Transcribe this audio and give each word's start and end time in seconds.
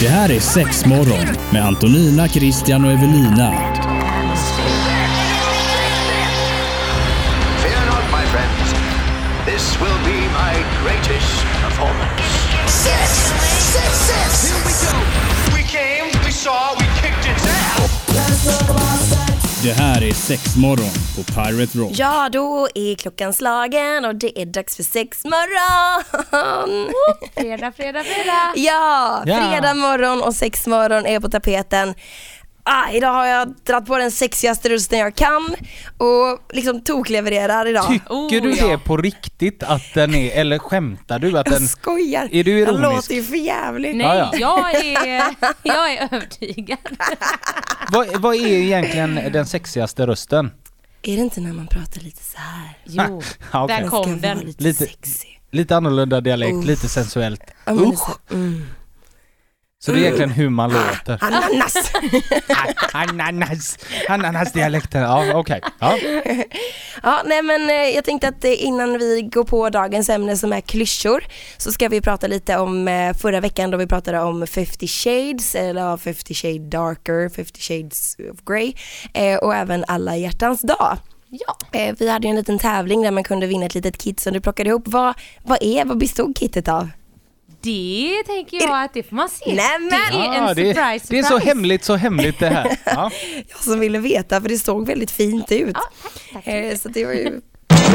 Det 0.00 0.08
här 0.08 0.30
är 0.30 0.40
Sexmorgon 0.40 1.26
med 1.52 1.66
Antonina, 1.66 2.28
Christian 2.28 2.84
och 2.84 2.92
Evelina. 2.92 3.50
Fear 7.62 7.86
not, 7.86 8.04
my 8.12 8.26
friends. 8.26 8.74
This 9.46 9.80
will 9.80 9.98
be 10.04 10.20
my 10.20 10.54
greatest 10.82 11.44
performance. 11.62 12.22
Six! 12.66 13.32
Six, 13.72 13.98
six! 13.98 14.52
Here 14.52 14.64
we 14.66 14.72
go! 14.86 14.96
We 15.56 15.62
came, 15.62 16.24
we 16.24 16.32
saw, 16.32 16.74
we 16.78 16.84
kicked 17.02 17.26
its 17.26 17.46
ass. 17.46 19.19
Det 19.62 19.72
här 19.72 20.02
är 20.02 20.12
Sexmorgon 20.12 20.90
på 21.16 21.22
Pirate 21.22 21.78
Rock. 21.78 21.90
Ja, 21.94 22.28
då 22.32 22.68
är 22.74 22.94
klockan 22.94 23.32
slagen 23.32 24.04
och 24.04 24.14
det 24.14 24.40
är 24.42 24.46
dags 24.46 24.76
för 24.76 24.82
sexmorgon. 24.82 26.02
Fredag, 27.36 27.72
fredag, 27.72 28.04
fredag. 28.04 28.52
Ja, 28.56 29.22
fredag 29.24 29.74
morgon 29.74 30.22
och 30.22 30.34
sexmorgon 30.34 31.06
är 31.06 31.20
på 31.20 31.28
tapeten. 31.28 31.94
Ah, 32.62 32.90
idag 32.92 33.12
har 33.12 33.26
jag 33.26 33.54
dragit 33.66 33.86
på 33.88 33.98
den 33.98 34.10
sexigaste 34.10 34.68
rösten 34.68 34.98
jag 34.98 35.14
kan 35.14 35.54
och 35.98 36.38
liksom 36.56 36.80
toklevererar 36.80 37.66
idag. 37.66 37.88
Tycker 37.88 38.06
Oh, 38.40 38.42
du 38.42 38.50
ja. 38.54 38.66
det 38.68 38.78
på 38.78 38.96
riktigt 38.96 39.62
att 39.62 39.82
den 39.94 40.14
är, 40.14 40.30
eller 40.40 40.58
skämtar 40.58 41.18
du 41.18 41.38
att 41.38 41.44
den... 41.46 41.60
Jag 41.62 41.70
skojar. 41.70 42.28
Är 42.32 42.44
du 42.44 42.50
Jag 42.58 42.68
ironisk? 42.68 42.82
låter 42.94 43.14
ju 43.14 43.22
för 43.24 43.36
jävlig. 43.36 43.96
Nej, 43.96 44.06
Ja, 44.18 44.30
Jag, 44.34 44.74
är, 44.74 45.22
jag 45.62 45.92
är 45.92 46.08
övertygad. 46.12 46.78
Vad, 47.90 48.16
vad 48.20 48.34
är 48.34 48.46
egentligen 48.46 49.14
den 49.32 49.46
sexigaste 49.46 50.06
rösten? 50.06 50.50
Är 51.02 51.16
det 51.16 51.22
inte 51.22 51.40
när 51.40 51.52
man 51.52 51.66
pratar 51.66 52.00
lite 52.00 52.22
så 52.24 52.38
här? 52.38 52.78
Jo, 52.84 53.22
Ja, 53.52 53.64
okej. 53.64 53.76
där 53.82 53.88
kom 53.88 54.20
den. 54.20 54.38
lite, 54.38 54.62
Lite- 54.62 54.84
sexy. 54.86 55.26
Lite 55.52 55.76
annorlunda 55.76 56.20
dialekt, 56.20 56.54
Uff. 56.54 56.64
lite 56.64 56.88
sensuellt. 56.88 57.42
Ja, 57.64 57.72
Usch. 57.72 58.08
mm. 58.32 58.66
Så 59.82 59.92
det 59.92 59.98
är 59.98 60.00
egentligen 60.00 60.30
hur 60.30 60.48
man 60.48 60.70
låter. 60.70 61.18
Ananas! 61.20 61.92
Ananas, 62.92 63.78
ananasdialekten, 64.08 65.02
ja 65.02 65.34
okej. 65.34 65.60
Ja. 65.78 65.98
Ja, 67.02 67.22
nej 67.24 67.42
men 67.42 67.70
eh, 67.70 67.76
jag 67.76 68.04
tänkte 68.04 68.28
att 68.28 68.44
eh, 68.44 68.64
innan 68.64 68.98
vi 68.98 69.22
går 69.32 69.44
på 69.44 69.70
dagens 69.70 70.08
ämne 70.08 70.36
som 70.36 70.52
är 70.52 70.60
klyschor 70.60 71.24
så 71.56 71.72
ska 71.72 71.88
vi 71.88 72.00
prata 72.00 72.26
lite 72.26 72.56
om 72.56 72.88
eh, 72.88 73.14
förra 73.14 73.40
veckan 73.40 73.70
då 73.70 73.78
vi 73.78 73.86
pratade 73.86 74.20
om 74.20 74.46
50 74.46 74.86
shades 74.86 75.54
eller 75.54 75.80
ja, 75.80 75.96
50 75.98 76.34
shades 76.34 76.70
darker, 76.70 77.28
50 77.28 77.60
shades 77.60 78.16
of 78.32 78.44
grey 78.44 78.72
och 79.40 79.54
även 79.54 79.84
alla 79.88 80.16
hjärtans 80.16 80.62
dag. 80.62 80.96
Ja. 81.28 81.56
Vi 81.98 82.08
hade 82.08 82.26
ju 82.26 82.30
en 82.30 82.36
liten 82.36 82.58
tävling 82.58 83.02
där 83.02 83.10
man 83.10 83.24
kunde 83.24 83.46
vinna 83.46 83.66
ett 83.66 83.74
litet 83.74 83.98
kit 83.98 84.20
som 84.20 84.32
du 84.32 84.40
plockade 84.40 84.70
ihop. 84.70 84.82
Vad, 84.86 85.14
vad 85.42 85.58
är, 85.62 85.84
vad 85.84 85.98
bestod 85.98 86.38
kittet 86.38 86.68
av? 86.68 86.88
Det 87.62 88.22
tänker 88.26 88.60
jag 88.60 88.84
att 88.84 88.94
det 88.94 89.02
får 89.02 89.16
man 89.16 89.28
se. 89.28 89.54
Nämen! 89.54 89.88
Det 89.90 90.16
är 90.18 90.24
en 90.34 90.34
Ja, 90.46 90.54
det, 90.54 90.74
surprise, 90.74 91.06
det 91.10 91.18
är 91.18 91.22
så 91.22 91.28
surprise. 91.28 91.46
hemligt, 91.48 91.84
så 91.84 91.96
hemligt 91.96 92.38
det 92.38 92.48
här. 92.48 92.76
Ja. 92.84 93.10
Jag 93.48 93.58
som 93.58 93.80
ville 93.80 93.98
veta 93.98 94.40
för 94.40 94.48
det 94.48 94.58
såg 94.58 94.86
väldigt 94.86 95.10
fint 95.10 95.52
ut. 95.52 95.70
Ja, 95.74 95.80
tack, 96.32 96.44
tack. 96.44 96.46
Eh, 96.54 96.76
så 96.76 96.88
det 96.88 97.04
var 97.06 97.12
ju... 97.12 97.40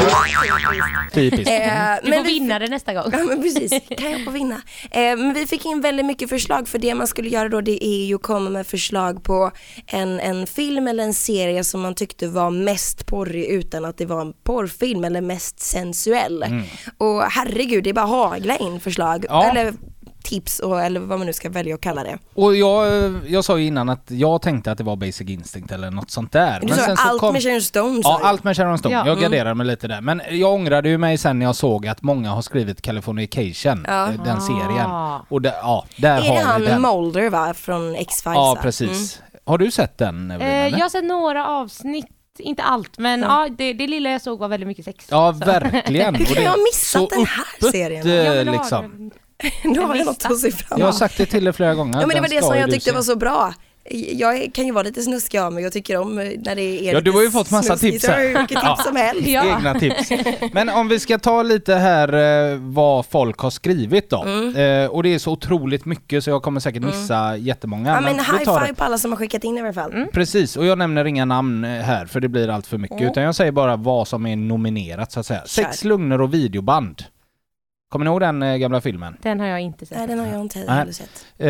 Typiskt. 1.12 1.48
Eh, 1.50 1.94
Du 2.02 2.10
men 2.10 2.18
får 2.18 2.24
vi- 2.26 2.32
vinna 2.32 2.58
det 2.58 2.66
nästa 2.68 2.94
gång. 2.94 3.04
Ja 3.12 3.18
men 3.24 3.42
precis, 3.42 3.70
kan 3.98 4.10
jag 4.10 4.24
få 4.24 4.30
vinna. 4.30 4.54
Eh, 4.90 5.00
men 5.16 5.34
vi 5.34 5.46
fick 5.46 5.64
in 5.66 5.80
väldigt 5.80 6.06
mycket 6.06 6.28
förslag 6.28 6.68
för 6.68 6.78
det 6.78 6.94
man 6.94 7.06
skulle 7.06 7.28
göra 7.28 7.48
då 7.48 7.60
det 7.60 7.84
är 7.84 8.04
ju 8.06 8.14
att 8.14 8.22
komma 8.22 8.50
med 8.50 8.66
förslag 8.66 9.24
på 9.24 9.50
en, 9.86 10.20
en 10.20 10.46
film 10.46 10.88
eller 10.88 11.04
en 11.04 11.14
serie 11.14 11.64
som 11.64 11.80
man 11.80 11.94
tyckte 11.94 12.26
var 12.28 12.50
mest 12.50 13.06
porrig 13.06 13.44
utan 13.46 13.84
att 13.84 13.98
det 13.98 14.06
var 14.06 14.20
en 14.20 14.32
porrfilm 14.44 15.04
eller 15.04 15.20
mest 15.20 15.60
sensuell. 15.60 16.44
Och 16.98 17.22
herregud 17.22 17.84
det 17.84 17.90
är 17.90 17.94
bara 17.94 18.06
hagla 18.06 18.56
in 18.56 18.80
förslag 18.80 19.26
Ja. 19.28 19.44
eller 19.50 19.72
tips 20.28 20.58
och, 20.58 20.80
eller 20.80 21.00
vad 21.00 21.18
man 21.18 21.26
nu 21.26 21.32
ska 21.32 21.48
välja 21.50 21.74
att 21.74 21.80
kalla 21.80 22.02
det. 22.04 22.18
Och 22.34 22.56
jag, 22.56 23.14
jag 23.26 23.44
sa 23.44 23.58
ju 23.58 23.66
innan 23.66 23.88
att 23.88 24.04
jag 24.10 24.42
tänkte 24.42 24.72
att 24.72 24.78
det 24.78 24.84
var 24.84 24.96
Basic 24.96 25.20
Instinct 25.30 25.72
eller 25.72 25.90
något 25.90 26.10
sånt 26.10 26.32
där. 26.32 26.60
Du 26.62 26.68
sa 26.74 26.94
allt 26.98 27.20
kom- 27.20 27.32
med 27.32 27.42
Sharon 27.42 27.62
Stone 27.62 28.00
Ja, 28.04 28.20
allt 28.22 28.44
med 28.44 28.56
Sharon 28.56 28.78
Stone. 28.78 28.94
Ja. 28.94 29.06
Jag 29.06 29.20
garderade 29.20 29.54
mig 29.54 29.66
lite 29.66 29.88
där. 29.88 30.00
Men 30.00 30.22
jag 30.30 30.52
ångrade 30.54 30.88
ju 30.88 30.98
mig 30.98 31.18
sen 31.18 31.38
när 31.38 31.46
jag 31.46 31.56
såg 31.56 31.86
att 31.86 32.02
många 32.02 32.30
har 32.30 32.42
skrivit 32.42 32.82
Californication, 32.82 33.84
Ja. 33.88 34.08
eh, 34.12 34.24
den 34.24 34.40
serien. 34.40 34.86
Ah. 34.90 35.26
Och 35.28 35.42
där, 35.42 35.52
ja, 35.62 35.84
där 35.96 36.16
Är 36.16 36.22
det 36.22 36.28
har 36.28 36.36
vi 36.60 36.66
han 36.70 36.82
den. 36.82 36.82
Mulder 36.82 37.30
va, 37.30 37.54
från 37.54 37.94
X-Files? 37.94 38.36
Ja, 38.36 38.58
precis. 38.62 39.22
Har 39.44 39.58
du 39.58 39.70
sett 39.70 39.98
den? 39.98 40.30
Evelina, 40.30 40.52
Eh, 40.52 40.68
jag 40.68 40.78
har 40.78 40.88
sett 40.88 41.04
några 41.04 41.46
avsnitt, 41.48 42.06
inte 42.38 42.62
allt, 42.62 42.98
men 42.98 43.20
ja, 43.20 43.48
det, 43.58 43.72
det 43.72 43.86
lilla 43.86 44.10
jag 44.10 44.22
såg 44.22 44.38
var 44.38 44.48
väldigt 44.48 44.66
mycket 44.66 44.84
sex. 44.84 45.06
Ja, 45.10 45.32
Så- 45.32 45.46
verkligen. 45.46 46.14
Hur 46.14 46.24
kan 46.24 46.34
det 46.34 46.42
jag 46.42 46.50
ha 46.50 46.56
missat 46.72 47.10
den 47.10 47.26
här 47.26 47.70
serien? 47.70 48.06
men 48.06 48.46
har 48.48 48.54
liksom. 48.58 49.10
Då 49.74 49.82
har 49.82 49.96
jag 49.96 50.06
något 50.06 50.24
att 50.24 50.38
se 50.38 50.50
fram 50.50 50.78
Jag 50.78 50.86
har 50.86 50.90
emot. 50.90 50.98
sagt 50.98 51.16
det 51.18 51.26
till 51.26 51.44
dig 51.44 51.52
flera 51.52 51.74
gånger. 51.74 52.00
Ja 52.00 52.06
men 52.06 52.14
det 52.16 52.20
var 52.20 52.28
det 52.28 52.42
som 52.42 52.56
jag 52.56 52.70
tyckte 52.70 52.90
se. 52.90 52.96
var 52.96 53.02
så 53.02 53.16
bra. 53.16 53.54
Jag 54.12 54.50
kan 54.54 54.66
ju 54.66 54.72
vara 54.72 54.82
lite 54.82 55.02
snuskig 55.02 55.38
av 55.38 55.52
mig, 55.52 55.62
jag 55.64 55.72
tycker 55.72 55.96
om 55.96 56.18
eh, 56.18 56.24
när 56.38 56.54
det 56.56 56.62
är 56.88 56.92
Ja, 56.94 57.00
du 57.00 57.10
har 57.12 57.22
ju 57.22 57.30
fått 57.30 57.50
massa 57.50 57.76
snuskigt. 57.78 57.92
tips 57.92 58.04
Jag 58.04 58.12
har 58.12 58.18
här. 58.20 58.38
vilket 58.38 58.60
tips 58.60 58.84
som 58.84 58.96
helst. 58.96 59.28
Ja. 59.28 59.56
Egna 59.56 59.74
tips. 59.80 60.10
Men 60.52 60.68
om 60.68 60.88
vi 60.88 61.00
ska 61.00 61.18
ta 61.18 61.42
lite 61.42 61.74
här 61.74 62.12
eh, 62.52 62.58
vad 62.60 63.06
folk 63.06 63.38
har 63.38 63.50
skrivit 63.50 64.10
då. 64.10 64.16
Eh, 64.60 64.86
och 64.86 65.02
det 65.02 65.14
är 65.14 65.18
så 65.18 65.32
otroligt 65.32 65.84
mycket 65.84 66.24
så 66.24 66.30
jag 66.30 66.42
kommer 66.42 66.60
säkert 66.60 66.82
missa 66.82 67.36
jättemånga. 67.36 67.90
Ja 67.94 68.00
men 68.00 68.14
high 68.14 68.32
det. 68.38 68.44
five 68.44 68.74
på 68.74 68.84
alla 68.84 68.98
som 68.98 69.12
har 69.12 69.18
skickat 69.18 69.44
in 69.44 69.58
i 69.58 69.60
alla 69.60 69.72
fall. 69.72 70.06
Precis, 70.12 70.56
och 70.56 70.66
jag 70.66 70.78
nämner 70.78 71.04
inga 71.04 71.24
namn 71.24 71.64
här 71.64 72.06
för 72.06 72.20
det 72.20 72.28
blir 72.28 72.48
allt 72.48 72.66
för 72.66 72.78
mycket. 72.78 73.02
Utan 73.02 73.22
jag 73.22 73.34
säger 73.34 73.52
bara 73.52 73.76
vad 73.76 74.08
som 74.08 74.26
är 74.26 74.36
nominerat 74.36 75.12
så 75.12 75.20
att 75.20 75.26
säga. 75.26 75.42
Sex 75.46 75.84
lugner 75.84 76.20
och 76.20 76.34
videoband. 76.34 77.02
Kommer 77.88 78.04
ni 78.04 78.10
ihåg 78.10 78.20
den 78.20 78.42
eh, 78.42 78.56
gamla 78.56 78.80
filmen? 78.80 79.16
Den 79.22 79.40
har 79.40 79.46
jag 79.46 79.60
inte 79.60 79.86
sett. 79.86 79.98
Nej 79.98 80.06
den 80.06 80.18
har 80.18 80.26
jag 80.26 80.40
inte 80.40 80.58
heller 80.58 80.92
sett. 80.92 81.26
Eh, 81.38 81.48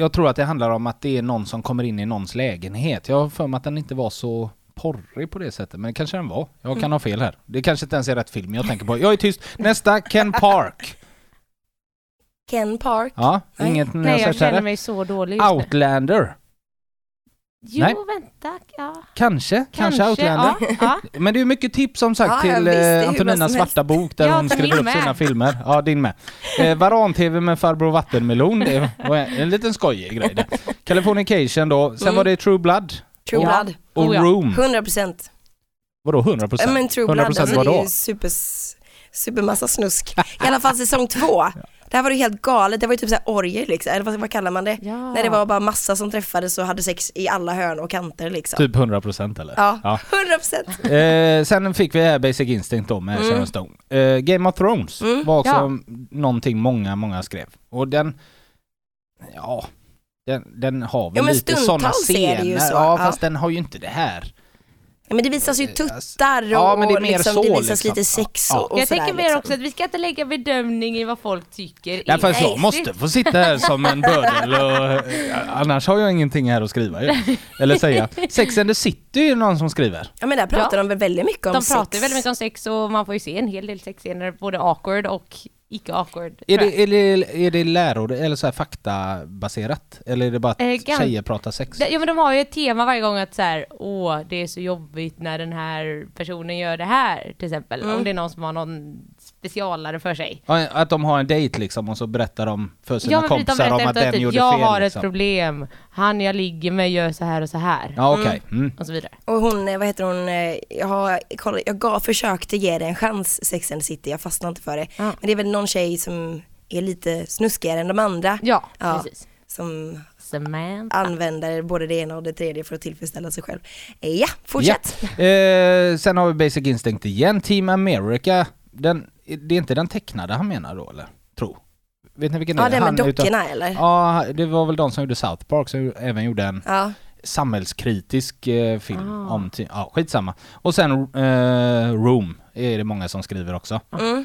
jag 0.00 0.12
tror 0.12 0.28
att 0.28 0.36
det 0.36 0.44
handlar 0.44 0.70
om 0.70 0.86
att 0.86 1.00
det 1.00 1.18
är 1.18 1.22
någon 1.22 1.46
som 1.46 1.62
kommer 1.62 1.84
in 1.84 1.98
i 1.98 2.06
någons 2.06 2.34
lägenhet. 2.34 3.08
Jag 3.08 3.20
har 3.20 3.28
för 3.28 3.46
mig 3.46 3.58
att 3.58 3.64
den 3.64 3.78
inte 3.78 3.94
var 3.94 4.10
så 4.10 4.50
porrig 4.74 5.30
på 5.30 5.38
det 5.38 5.52
sättet, 5.52 5.80
men 5.80 5.94
kanske 5.94 6.16
den 6.16 6.28
var. 6.28 6.48
Jag 6.62 6.80
kan 6.80 6.92
ha 6.92 6.98
fel 6.98 7.20
här. 7.20 7.38
Det 7.46 7.62
kanske 7.62 7.86
inte 7.86 7.96
ens 7.96 8.08
är 8.08 8.16
rätt 8.16 8.30
film 8.30 8.54
jag 8.54 8.68
tänker 8.68 8.86
på. 8.86 8.98
Jag 8.98 9.12
är 9.12 9.16
tyst. 9.16 9.40
Nästa, 9.58 10.00
Ken 10.00 10.32
Park. 10.32 10.96
Ken 12.50 12.78
Park. 12.78 13.12
Ja, 13.16 13.40
Nej. 13.56 13.70
inget 13.70 13.94
Nej, 13.94 14.20
jag 14.20 14.34
känner 14.34 14.62
mig 14.62 14.76
så 14.76 15.04
dålig. 15.04 15.42
Outlander. 15.42 16.36
Jo, 17.66 17.80
Nej. 17.84 17.94
vänta. 18.20 18.58
Ja. 18.76 19.02
Kanske, 19.14 19.64
kanske, 19.72 20.08
Outlander. 20.08 20.54
Ja, 20.60 20.76
ja. 20.80 21.00
Men 21.18 21.34
det 21.34 21.40
är 21.40 21.44
mycket 21.44 21.72
tips 21.72 22.00
som 22.00 22.14
sagt 22.14 22.42
till 22.42 22.64
visst, 22.64 22.76
eh, 22.78 23.08
Antoninas 23.08 23.52
svarta 23.52 23.84
bok 23.84 24.16
där 24.16 24.26
Ja, 24.28 24.36
hon 24.36 24.48
skriver 24.48 24.78
upp 24.80 24.88
sina 24.88 25.04
med. 25.04 25.16
filmer. 25.16 25.56
Ja, 25.66 25.82
din 25.82 26.00
med. 26.00 26.12
Eh, 26.60 26.74
Varan-TV 26.76 27.40
med 27.40 27.58
farbror 27.58 27.90
Vattenmelon, 27.90 28.60
det 28.60 28.90
var 29.08 29.16
en 29.16 29.50
liten 29.50 29.74
skojig 29.74 30.12
grej 30.16 30.34
det. 30.34 30.46
Californication 30.84 31.68
då, 31.68 31.96
sen 31.96 32.08
Mm. 32.08 32.16
var 32.16 32.24
det 32.24 32.36
True 32.36 32.58
Blood 32.58 32.92
True 33.30 33.42
Ja. 33.42 33.62
Blood. 33.62 33.74
och 33.94 34.04
Oh 34.04 34.14
ja. 34.14 34.20
Room. 34.22 34.54
100 34.58 34.82
procent. 34.82 35.30
Vadå 36.04 36.18
100 36.20 36.48
procent? 36.48 36.72
Men 36.72 36.88
True 36.88 37.04
100 37.04 37.14
Blood, 37.24 37.38
alltså 37.40 37.62
det 37.64 37.70
är 37.78 37.82
ju 37.82 37.88
super, 37.88 38.30
supermassa 39.12 39.68
snusk. 39.68 40.14
I 40.18 40.46
alla 40.46 40.60
fall 40.60 40.76
säsong 40.76 41.08
två. 41.08 41.44
Det 41.90 41.96
här 41.96 42.04
var 42.04 42.10
ju 42.10 42.16
helt 42.16 42.42
galet, 42.42 42.80
det 42.80 42.86
var 42.86 42.92
ju 42.94 42.96
typ 42.98 43.08
såhär 43.08 43.24
orger 43.26 43.66
liksom, 43.66 43.92
eller 43.92 44.04
vad, 44.04 44.20
vad 44.20 44.30
kallar 44.30 44.50
man 44.50 44.64
det? 44.64 44.78
Ja. 44.82 45.12
När 45.12 45.22
det 45.22 45.28
var 45.28 45.46
bara 45.46 45.60
massa 45.60 45.96
som 45.96 46.10
träffades 46.10 46.58
och 46.58 46.64
hade 46.66 46.82
sex 46.82 47.12
i 47.14 47.28
alla 47.28 47.54
hörn 47.54 47.80
och 47.80 47.90
kanter 47.90 48.30
liksom. 48.30 48.56
Typ 48.56 48.76
100 48.76 49.00
procent 49.00 49.38
eller? 49.38 49.54
Ja, 49.56 49.80
Ja. 49.84 50.00
100 50.12 50.36
procent. 50.38 50.68
Eh, 50.92 51.44
sen 51.44 51.74
fick 51.74 51.94
vi 51.94 52.00
här 52.00 52.18
Basic 52.18 52.48
Instinct 52.48 52.88
då 52.88 53.00
med 53.00 53.16
Mm. 53.18 53.30
Sharon 53.30 53.46
Stone. 53.46 53.70
Eh, 53.88 54.18
Game 54.18 54.48
of 54.48 54.54
Thrones 54.54 55.02
Mm. 55.02 55.24
var 55.24 55.38
också 55.38 55.50
Ja. 55.52 55.70
någonting 56.10 56.58
många, 56.58 56.96
många 56.96 57.22
skrev. 57.22 57.46
Och 57.70 57.88
den, 57.88 58.14
ja, 59.34 59.64
den, 60.26 60.60
den 60.60 60.82
har 60.82 61.10
väl 61.10 61.24
Ja, 61.26 61.32
lite 61.32 61.56
sådana 61.56 61.88
scener. 61.90 62.44
ju 62.44 62.58
så, 62.58 62.72
Ja, 62.74 62.84
ja. 62.84 62.96
fast 62.96 63.20
den 63.20 63.36
har 63.36 63.50
ju 63.50 63.56
inte 63.58 63.78
det 63.78 63.86
här. 63.88 64.32
Ja, 65.08 65.14
men 65.14 65.24
det 65.24 65.30
visas 65.30 65.60
ju 65.60 65.64
Eh, 65.64 65.70
tuttar 65.70 66.42
och, 66.42 66.48
ja, 66.50 66.76
men 66.78 66.88
det 66.88 66.94
är 66.94 67.00
mer 67.00 67.08
liksom, 67.10 67.34
så, 67.34 67.42
det 67.42 67.48
visas 67.48 67.68
liksom. 67.68 67.88
lite 67.88 68.04
sex 68.04 68.48
Ja. 68.50 68.60
och, 68.60 68.72
och 68.72 68.80
Jag 68.80 68.88
tänker 68.88 69.12
mer 69.14 69.22
liksom. 69.22 69.38
också 69.38 69.52
att 69.52 69.58
vi 69.60 69.70
ska 69.70 69.84
inte 69.84 69.98
lägga 69.98 70.24
bedömning 70.24 70.96
i 70.96 71.04
vad 71.04 71.18
folk 71.18 71.50
tycker. 71.50 72.02
Ja, 72.06 72.18
fast 72.18 72.40
jag 72.40 72.58
måste 72.58 72.94
få 72.94 73.08
sitta 73.08 73.30
här 73.38 73.58
som 73.58 73.86
en 73.86 74.00
bödel 74.00 74.54
och 74.54 74.86
eh, 75.12 75.60
annars 75.60 75.86
har 75.86 75.98
jag 75.98 76.10
ingenting 76.10 76.50
här 76.50 76.62
att 76.62 76.70
skriva 76.70 77.02
ju. 77.02 77.12
Eller 77.60 77.76
säga. 77.78 78.08
Sex 78.30 78.58
and 78.58 78.70
the 78.70 78.74
City 78.74 79.20
är 79.20 79.28
det 79.28 79.34
någon 79.34 79.58
som 79.58 79.70
skriver. 79.70 80.08
Ja 80.20 80.26
men 80.26 80.38
där 80.38 80.46
pratar 80.46 80.76
Ja. 80.76 80.82
de 80.82 80.88
väl 80.88 80.98
väldigt 80.98 81.24
mycket 81.24 81.46
om 81.46 81.52
De 81.52 81.62
sex. 81.62 81.74
pratar 81.74 81.94
ju 81.94 82.00
väldigt 82.00 82.16
mycket 82.16 82.28
om 82.28 82.36
sex 82.36 82.66
och 82.66 82.90
man 82.90 83.06
får 83.06 83.14
ju 83.14 83.20
se 83.20 83.38
en 83.38 83.48
hel 83.48 83.66
del 83.66 83.80
sexscener, 83.80 84.32
både 84.32 84.58
awkward 84.60 85.06
och 85.06 85.36
icke 85.74 85.92
awkward. 85.94 86.42
Är 86.46 86.58
jag. 86.58 86.60
det, 86.60 86.82
är 86.82 86.86
det, 86.86 87.46
är 87.46 87.50
det 87.50 87.64
läror 87.64 88.12
eller 88.12 88.36
så 88.36 88.46
här 88.46 88.52
faktabaserat? 88.52 90.00
Eller 90.06 90.26
är 90.26 90.30
det 90.30 90.38
bara 90.38 90.52
att 90.52 90.60
Eh, 90.60 90.66
gan- 90.66 90.98
tjejer 90.98 91.22
pratar 91.22 91.50
sex? 91.50 91.78
Ja 91.90 91.98
men 91.98 92.06
de 92.08 92.18
har 92.18 92.32
ju 92.34 92.40
ett 92.40 92.50
tema 92.52 92.84
varje 92.86 93.00
gång 93.00 93.18
att 93.18 93.34
så 93.34 93.42
här, 93.42 93.66
åh 93.70 94.20
det 94.28 94.36
är 94.36 94.46
så 94.46 94.60
jobbigt 94.60 95.18
när 95.18 95.38
den 95.38 95.52
här 95.52 96.06
personen 96.14 96.58
gör 96.58 96.76
det 96.76 96.84
här 96.84 97.34
till 97.38 97.46
exempel. 97.46 97.82
Mm. 97.82 97.96
Om 97.96 98.04
det 98.04 98.10
är 98.10 98.14
någon 98.14 98.30
som 98.30 98.42
har 98.42 98.52
någon 98.52 98.96
specialare 99.18 100.00
för 100.00 100.14
sig. 100.14 100.42
Ja, 100.46 100.66
Att 100.72 100.90
de 100.90 101.04
har 101.04 101.20
en 101.20 101.26
dejt 101.26 101.58
liksom 101.60 101.88
och 101.88 101.98
så 101.98 102.06
berättar 102.06 102.46
de 102.46 102.70
för 102.82 102.98
sina 102.98 103.12
Ja 103.12 103.28
kompisar 103.28 103.70
om 103.70 103.80
att 103.86 103.94
den 103.94 104.12
typ, 104.12 104.20
gjorde 104.22 104.36
jag 104.36 104.54
fel. 104.54 104.62
har 104.62 104.80
liksom. 104.80 104.98
ett 105.00 105.02
problem, 105.02 105.66
han 105.94 106.20
jag 106.20 106.36
ligger 106.36 106.70
med 106.70 106.90
gör 106.92 107.12
så 107.12 107.24
här 107.24 107.42
och 107.42 107.50
så 107.50 107.58
här. 107.58 107.94
Ja 107.96 108.18
okej. 108.20 108.42
Mm. 108.52 108.72
Och 108.78 108.86
så 108.86 108.92
vidare. 108.92 109.12
Och 109.24 109.34
hon, 109.34 109.68
eh, 109.68 109.78
vad 109.78 109.86
heter 109.86 110.04
hon, 110.04 110.28
eh, 110.28 110.56
jag 110.78 110.86
har 110.86 111.20
kollat, 111.36 111.60
jag 111.66 111.78
gav, 111.78 112.00
försökte 112.00 112.56
ge 112.56 112.78
det 112.78 112.84
en 112.84 112.94
chans, 112.94 113.44
Sex 113.44 113.72
and 113.72 113.80
the 113.80 113.84
City, 113.84 114.10
jag 114.10 114.20
fastnade 114.20 114.48
inte 114.50 114.62
för 114.62 114.76
det. 114.76 114.86
Ja. 114.96 115.04
Men 115.04 115.14
det 115.20 115.32
är 115.32 115.36
väl 115.36 115.50
någon 115.50 115.66
tjej 115.66 115.98
som 115.98 116.42
är 116.68 116.80
lite 116.82 117.26
snuskigare 117.26 117.80
än 117.80 117.88
de 117.88 117.98
andra. 117.98 118.38
Ja, 118.42 118.64
Ja. 118.78 119.00
precis. 119.04 119.28
som 119.46 120.00
Samantha. 120.18 120.96
använder 120.98 121.62
både 121.62 121.86
det 121.86 121.94
ena 121.94 122.16
och 122.16 122.22
det 122.22 122.32
tredje 122.32 122.64
för 122.64 122.74
att 122.74 122.80
tillfredsställa 122.80 123.30
sig 123.30 123.42
själv. 123.42 123.60
Eh, 124.00 124.10
Ja, 124.10 124.26
fortsätt. 124.44 124.96
Ja. 125.18 125.24
Eh, 125.24 125.96
sen 125.96 126.16
har 126.16 126.26
vi 126.26 126.34
Basic 126.34 126.66
Instinct 126.66 127.04
igen, 127.06 127.40
Team 127.40 127.68
America. 127.68 128.46
Den, 128.70 129.06
det 129.26 129.54
är 129.54 129.58
inte 129.58 129.74
den 129.74 129.86
tecknade 129.88 130.34
han 130.34 130.48
menar 130.48 130.74
då 130.76 130.90
eller? 130.90 131.06
Vet 132.16 132.32
ni 132.32 132.38
vilken 132.38 132.56
Ja, 132.56 132.62
det 132.62 132.66
är? 132.68 132.70
det 132.70 132.76
med 132.80 132.86
Han 132.86 132.94
utav- 132.94 133.06
dockorna 133.14 133.44
eller? 133.48 133.70
Ja, 133.70 134.24
det 134.34 134.46
var 134.46 134.66
väl 134.66 134.76
de 134.76 134.90
som 134.90 135.02
gjorde 135.02 135.14
South 135.14 135.44
Park 135.44 135.68
som 135.68 135.92
även 136.00 136.24
gjorde 136.24 136.42
en 136.44 136.62
Ja. 136.66 136.92
samhällskritisk 137.24 138.46
eh, 138.46 138.78
film 138.78 139.10
Ah. 139.28 139.34
om, 139.34 139.50
ja 139.70 139.90
skitsamma. 139.94 140.34
Och 140.52 140.74
sen 140.74 140.90
eh, 140.92 141.92
Room 141.92 142.34
är 142.54 142.78
det 142.78 142.84
många 142.84 143.08
som 143.08 143.22
skriver 143.22 143.54
också. 143.54 143.80
Mm. 144.00 144.24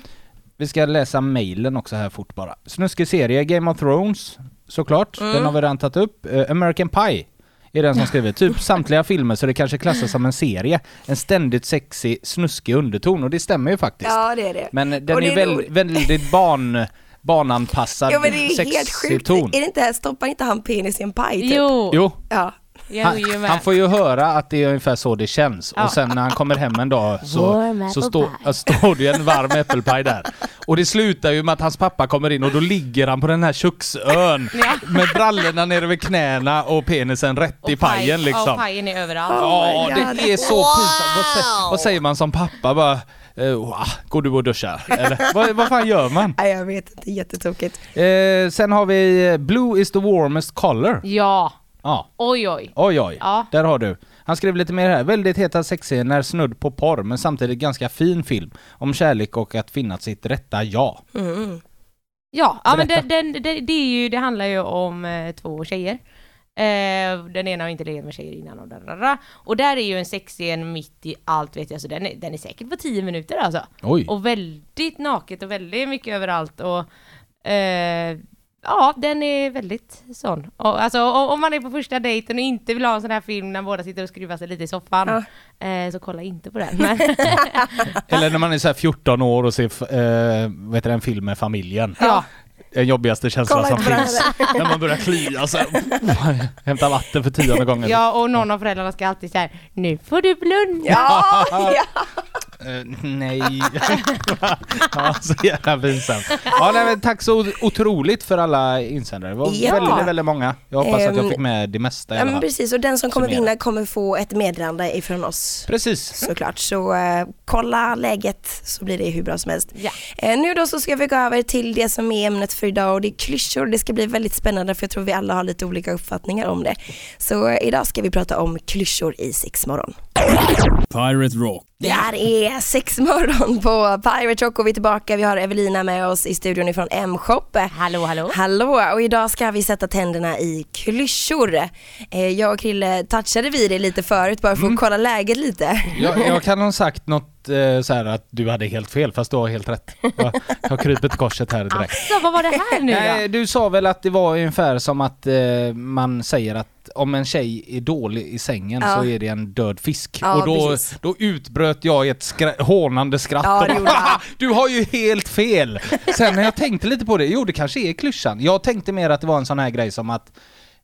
Vi 0.58 0.68
ska 0.68 0.86
läsa 0.86 1.22
mailen 1.22 1.78
också 1.78 1.96
här 1.96 2.10
fort 2.10 2.36
bara. 2.36 2.56
Snuskig 2.66 3.08
serie, 3.08 3.44
Game 3.44 3.72
of 3.72 3.80
Thrones 3.80 4.38
såklart, 4.68 5.20
Mm. 5.22 5.34
den 5.34 5.46
har 5.46 5.52
vi 5.52 5.62
redan 5.62 5.78
tagit 5.78 5.98
upp. 5.98 6.26
Eh, 6.26 6.44
American 6.50 6.90
Pie 6.90 7.26
är 7.74 7.84
den 7.84 7.96
som 7.96 8.06
skriver. 8.08 8.32
Typ 8.32 8.60
samtliga 8.60 9.04
filmer 9.04 9.36
så 9.36 9.46
det 9.46 9.54
kanske 9.54 9.78
klassas 9.78 10.12
som 10.12 10.26
en 10.26 10.34
serie. 10.34 10.80
En 11.06 11.16
ständigt 11.16 11.66
sexig, 11.66 12.18
snuskig 12.24 12.76
underton 12.76 13.24
och 13.24 13.30
det 13.30 13.40
stämmer 13.40 13.72
ju 13.72 13.78
faktiskt. 13.78 14.12
ja, 14.12 14.36
det 14.36 14.50
är 14.50 14.54
det. 14.54 14.70
Men 14.72 14.90
den 14.90 15.16
Och 15.16 15.24
är, 15.24 15.32
är 15.32 15.36
väl, 15.36 15.66
väldigt 15.70 16.32
barn, 16.32 16.86
barnanpassad, 17.22 18.12
Ja 18.12 18.20
men 18.20 18.32
det 18.32 18.38
är 18.38 18.66
helt 18.76 18.90
sjukt. 18.94 19.26
ton. 19.28 19.50
Är 19.54 19.60
det 19.60 19.66
inte, 19.66 19.94
stoppar 19.94 20.28
inte 20.28 20.44
han 20.44 20.62
penis 20.64 21.00
i 21.00 21.04
en 21.04 21.14
paj 21.14 21.42
typ? 21.42 21.54
Jo, 21.56 21.92
Jo, 21.94 22.12
Ja. 22.30 22.54
han, 23.04 23.44
han 23.46 23.60
får 23.60 23.74
ju 23.74 23.88
höra 23.88 24.28
att 24.28 24.50
det 24.50 24.64
är 24.64 24.68
ungefär 24.68 24.96
så 24.96 25.16
det 25.16 25.28
känns 25.28 25.74
Ja. 25.76 25.84
och 25.84 25.92
sen 25.92 26.10
när 26.16 26.22
han 26.22 26.32
kommer 26.32 26.56
hem 26.56 26.80
en 26.80 26.90
dag 26.90 27.20
så, 27.20 27.28
så 27.94 28.02
apple 28.02 28.02
stå, 28.02 28.30
står 28.54 28.96
det 28.96 29.04
ju 29.04 29.10
en 29.10 29.26
varm 29.26 29.52
äppelpaj 29.52 30.04
där. 30.04 30.24
Och 30.68 30.76
det 30.78 30.86
slutar 30.86 31.32
ju 31.32 31.44
med 31.44 31.54
att 31.54 31.62
hans 31.62 31.78
pappa 31.78 32.08
kommer 32.08 32.30
in 32.30 32.44
och 32.44 32.52
då 32.52 32.60
ligger 32.60 33.08
han 33.08 33.22
på 33.22 33.28
den 33.28 33.44
här 33.44 33.54
köksön 33.54 34.50
Ja. 34.54 34.72
med 34.88 35.08
brallorna 35.14 35.66
nere 35.66 35.86
vid 35.88 36.02
knäna 36.02 36.64
och 36.64 36.86
penisen 36.86 37.38
rätt 37.38 37.56
i 37.70 37.74
Och 37.76 37.80
paj- 37.80 37.98
pajen 37.98 38.20
Och 38.20 38.26
liksom. 38.26 38.58
pajen 38.58 38.88
är 38.88 39.02
överallt. 39.02 39.36
Ja, 39.42 39.88
Oh 39.90 40.16
det 40.16 40.34
är 40.34 40.38
så 40.38 40.56
pinsamt. 40.56 41.72
Vad 41.72 41.80
säger 41.82 42.00
man 42.02 42.16
som 42.16 42.32
pappa 42.32 42.74
bara? 42.74 43.00
"Wah, 43.40 43.90
går 44.08 44.22
du 44.22 44.30
och 44.30 44.44
duschar? 44.44 44.82
Eller 44.90 45.34
vad, 45.34 45.56
vad 45.56 45.68
fan 45.68 45.88
gör 45.88 46.10
man? 46.10 46.34
Nej 46.38 46.52
jag 46.52 46.66
vet 46.66 46.90
inte, 46.92 47.12
jättetokigt. 47.12 47.80
Eh, 47.98 48.50
sen 48.52 48.72
har 48.72 48.86
vi 48.86 49.28
eh, 49.28 49.38
Blue 49.38 49.82
is 49.82 49.92
the 49.92 50.00
warmest 50.00 50.56
color. 50.56 51.02
Ja, 51.04 51.54
Ja, 51.84 52.08
oj 52.18 52.50
oj. 52.50 52.72
oj 52.76 53.02
oj. 53.02 53.18
Ja. 53.20 53.46
Där 53.52 53.64
har 53.64 53.80
du. 53.80 53.98
Han 54.24 54.36
skrev 54.36 54.56
lite 54.56 54.74
mer 54.74 54.90
här. 54.90 55.04
Väldigt 55.04 55.38
heta 55.38 55.64
sexscener, 55.64 56.22
snudd 56.22 56.60
på 56.60 56.72
porr, 56.72 57.04
men 57.04 57.18
samtidigt 57.18 57.60
ganska 57.60 57.90
fin 57.90 58.24
film. 58.24 58.52
Om 58.70 58.94
kärlek 58.94 59.38
och 59.38 59.56
att 59.56 59.72
finna 59.72 59.98
sitt 59.98 60.26
rätta 60.26 60.64
jag. 60.64 61.00
Mm. 61.16 61.62
Ja, 62.32 62.62
ja 62.64 62.76
men 62.78 62.88
den, 62.88 63.08
den, 63.08 63.34
det, 63.34 63.60
det, 63.60 63.74
är 63.74 63.86
ju, 63.86 64.10
det 64.10 64.18
handlar 64.18 64.46
ju 64.46 64.60
om 64.60 65.06
eh, 65.06 65.32
två 65.32 65.66
tjejer. 65.66 65.98
Eh, 66.60 67.26
den 67.26 67.48
ena 67.48 67.64
har 67.64 67.70
inte 67.70 67.84
legat 67.84 68.06
med 68.06 68.14
tjejer 68.14 68.34
innan 68.34 68.60
och 68.60 68.68
dadada. 68.68 69.18
Och 69.28 69.58
där 69.58 69.78
är 69.78 69.82
ju 69.82 69.98
en 69.98 70.06
sexscen 70.06 70.72
mitt 70.72 71.06
i 71.06 71.16
allt 71.26 71.58
vet 71.58 71.72
jag, 71.72 71.82
så 71.82 71.88
den 71.88 72.06
är, 72.06 72.16
den 72.16 72.34
är 72.34 72.38
säkert 72.38 72.70
på 72.70 72.76
10 72.76 73.02
minuter 73.02 73.38
alltså. 73.38 73.62
Oj. 73.82 74.06
Och 74.08 74.26
väldigt 74.26 74.98
naket 74.98 75.44
och 75.44 75.52
väldigt 75.52 75.90
mycket 75.90 76.16
överallt 76.16 76.60
och 76.60 76.80
eh, 77.52 78.18
ja, 78.64 78.94
den 78.98 79.24
är 79.24 79.50
väldigt 79.50 80.04
sån. 80.14 80.52
Och, 80.58 80.84
alltså 80.84 81.04
om 81.12 81.42
man 81.42 81.54
är 81.54 81.60
på 81.60 81.70
första 81.70 82.00
dejten 82.00 82.36
och 82.36 82.42
inte 82.42 82.74
vill 82.74 82.86
ha 82.86 82.96
en 82.96 83.02
sån 83.02 83.12
här 83.12 83.22
film 83.22 83.54
när 83.54 83.62
båda 83.62 83.84
sitter 83.84 84.04
och 84.04 84.10
skruvar 84.10 84.38
sig 84.38 84.48
lite 84.48 84.64
i 84.64 84.68
soffan, 84.68 85.10
eh, 85.60 85.92
så 85.92 86.00
kolla 86.00 86.22
inte 86.22 86.52
på 86.52 86.60
den. 86.60 86.78
Men, 86.78 86.98
Eller 88.08 88.30
när 88.30 88.38
man 88.38 88.54
är 88.54 88.58
så 88.58 88.68
här 88.68 88.76
14 88.76 89.22
år 89.22 89.44
och 89.44 89.54
ser 89.54 89.66
eh, 89.66 90.52
vad 90.56 90.76
heter 90.76 90.90
den 90.90 91.02
film 91.02 91.26
med 91.26 91.38
familjen. 91.38 91.96
ja, 92.00 92.24
Den 92.74 92.88
jobbigaste 92.88 93.30
känslan 93.30 93.66
som 93.66 93.78
finns. 93.80 94.22
när 94.40 94.64
man 94.70 94.80
börjar 94.80 94.98
klia 94.98 95.48
sig. 95.48 95.66
Hämta 96.66 96.90
vatten 96.90 97.24
för 97.24 97.32
tionde 97.32 97.66
gången. 97.66 97.90
ja, 97.90 98.12
och 98.12 98.30
någon 98.30 98.52
av 98.52 98.60
föräldrarna 98.60 98.92
ska 98.92 99.08
alltid 99.08 99.32
säga 99.32 99.50
nu 99.74 99.98
får 100.10 100.22
du 100.22 100.36
blunda. 100.36 100.90
Ja, 100.90 101.46
ja. 101.76 102.02
Eh, 102.66 102.86
nej. 103.04 103.42
ja, 104.96 105.16
så 105.22 105.34
jävla 105.44 105.78
pinsamt. 105.78 106.26
Ja, 106.46 106.72
nej, 106.74 106.86
men 106.86 107.02
tack 107.02 107.22
så 107.22 107.46
otroligt 107.62 108.24
för 108.24 108.38
alla 108.38 108.82
insändare. 108.82 109.32
Det 109.32 109.38
var 109.38 109.50
Ja. 109.54 109.74
väldigt, 109.74 110.08
väldigt 110.08 110.26
många. 110.26 110.56
Jag 110.70 110.78
hoppas 110.84 110.94
att 110.96 111.02
jag 111.02 111.18
Ehm, 111.18 111.30
fick 111.30 111.40
med 111.40 111.70
det 111.70 111.80
mesta 111.80 112.14
i 112.14 112.18
ja 112.18 112.22
alla 112.22 112.32
men 112.32 112.42
fall. 112.42 112.48
precis 112.50 112.74
och 112.74 112.80
den 112.80 112.98
som 112.98 113.12
kommer 113.12 113.28
vinna 113.28 113.56
kommer 113.56 113.86
få 113.86 114.16
ett 114.16 114.32
meddelande 114.32 114.98
ifrån 114.98 115.24
oss. 115.24 115.64
Precis. 115.68 116.14
Såklart, 116.28 116.60
så 116.60 116.94
eh, 116.94 117.28
kolla 117.46 117.96
läget 117.96 118.62
så 118.64 118.86
blir 118.86 118.98
det 118.98 119.10
hur 119.10 119.24
bra 119.24 119.38
som 119.38 119.52
helst. 119.52 119.70
Ja. 119.76 119.92
Eh, 120.18 120.40
nu 120.40 120.54
då 120.54 120.68
så 120.68 120.80
ska 120.80 120.96
vi 120.96 121.08
gå 121.08 121.16
över 121.16 121.42
till 121.42 121.74
det 121.74 121.90
som 121.90 122.12
är 122.12 122.28
ämnet 122.28 122.54
för 122.54 122.68
idag 122.68 122.94
och 122.94 123.02
det 123.02 123.08
är 123.08 123.14
klyschor. 123.18 123.66
Det 123.66 123.80
ska 123.80 123.94
bli 123.94 124.06
väldigt 124.06 124.36
spännande 124.36 124.76
för 124.76 124.84
jag 124.84 124.92
tror 124.92 125.04
vi 125.04 125.14
alla 125.14 125.34
har 125.34 125.44
lite 125.44 125.66
olika 125.66 125.92
uppfattningar 125.92 126.48
om 126.48 126.64
det. 126.64 126.76
Så 127.18 127.52
idag 127.52 127.88
ska 127.88 128.02
vi 128.02 128.12
prata 128.12 128.40
om 128.40 128.60
klyschor 128.66 129.16
i 129.18 129.34
sexmorgon. 129.34 129.94
Pirate 130.94 131.36
Rock. 131.38 131.64
Det 131.80 131.90
här 131.90 132.14
är 132.16 132.60
sexmorgon 132.60 133.60
på 133.62 134.02
Pirate 134.04 134.46
Rock 134.46 134.60
och 134.60 134.66
vi 134.66 134.70
är 134.70 134.74
tillbaka. 134.74 135.16
Vi 135.18 135.24
har 135.24 135.38
Evelina 135.38 135.84
med 135.84 136.08
oss 136.08 136.26
i 136.26 136.36
studion 136.36 136.68
ifrån 136.68 136.88
M-shop. 136.92 137.58
Hallå 137.72 138.06
hallå. 138.06 138.32
Hallå, 138.34 138.82
och 138.94 139.02
idag 139.02 139.32
ska 139.32 139.52
vi 139.52 139.64
sätta 139.64 139.88
tänderna 139.88 140.40
i 140.40 140.66
klyschor. 140.72 141.56
Eh, 142.12 142.28
jag 142.28 142.54
och 142.54 142.60
Krille 142.60 143.04
touchade 143.04 143.50
vid 143.50 143.72
det 143.72 143.80
lite 143.80 144.04
förut 144.04 144.42
bara 144.42 144.56
för 144.56 144.68
att 144.68 144.80
kolla 144.80 144.98
läget 144.98 145.38
lite. 145.38 145.82
Jag, 146.00 146.28
jag 146.28 146.44
kan 146.44 146.62
ha 146.62 146.72
sagt 146.72 147.08
något 147.08 147.39
eh, 147.50 147.82
så 147.82 147.94
här 147.94 148.06
att 148.06 148.28
du 148.30 148.50
hade 148.50 148.66
helt 148.66 148.92
fel 148.92 149.12
fast 149.12 149.32
du 149.32 149.38
har 149.38 149.48
helt 149.48 149.70
rätt. 149.70 149.92
Jag 150.62 150.70
har 150.70 150.78
krypit 150.78 151.12
korset 151.18 151.52
här 151.52 151.64
direkt. 151.64 151.94
Så 152.08 152.20
vad 152.24 152.34
var 152.34 152.44
det 152.44 152.50
här 152.50 152.80
nu 152.82 152.92
Nej, 152.92 153.28
då? 153.28 153.38
du 153.40 153.48
sa 153.48 153.70
väl 153.70 153.86
att 153.86 154.02
det 154.04 154.10
var 154.10 154.34
ungefär 154.34 154.78
som 154.80 155.02
att 155.02 155.28
eh, 155.28 155.74
man 155.74 156.24
säger 156.24 156.56
att 156.56 156.68
om 156.96 157.16
en 157.16 157.26
tjej 157.26 157.66
är 157.78 157.82
dålig 157.82 158.28
i 158.28 158.40
sängen 158.40 158.82
Ja. 158.86 158.96
så 158.98 159.06
är 159.06 159.20
det 159.20 159.28
en 159.28 159.46
död 159.54 159.80
fisk. 159.80 160.18
Ja, 160.22 160.36
och 160.36 160.46
då, 160.48 160.70
precis. 160.70 160.98
då 161.02 161.16
utbröt 161.20 161.86
jag 161.86 162.06
i 162.08 162.10
ett 162.10 162.20
skra- 162.22 162.62
hånande 162.62 163.20
skratt. 163.20 163.44
Ja, 163.46 163.62
det 163.62 163.68
bara, 163.68 163.78
gjorde 163.80 163.92
jag. 163.92 163.98
"Haha, 163.98 164.22
du 164.38 164.48
har 164.48 164.68
ju 164.70 164.84
helt 164.84 165.28
fel! 165.28 165.80
Sen 166.18 166.36
när 166.36 166.44
jag 166.44 166.56
tänkte 166.56 166.88
lite 166.88 167.06
på 167.06 167.18
det, 167.18 167.26
jo 167.26 167.44
det 167.46 167.54
kanske 167.54 167.80
är 167.80 167.94
klyschan. 167.94 168.40
Jag 168.42 168.64
tänkte 168.64 168.92
mer 168.92 169.10
att 169.10 169.22
det 169.22 169.28
var 169.28 169.38
en 169.38 169.46
sån 169.46 169.60
här 169.60 169.70
grej 169.70 169.92
som 169.92 170.10
att 170.10 170.32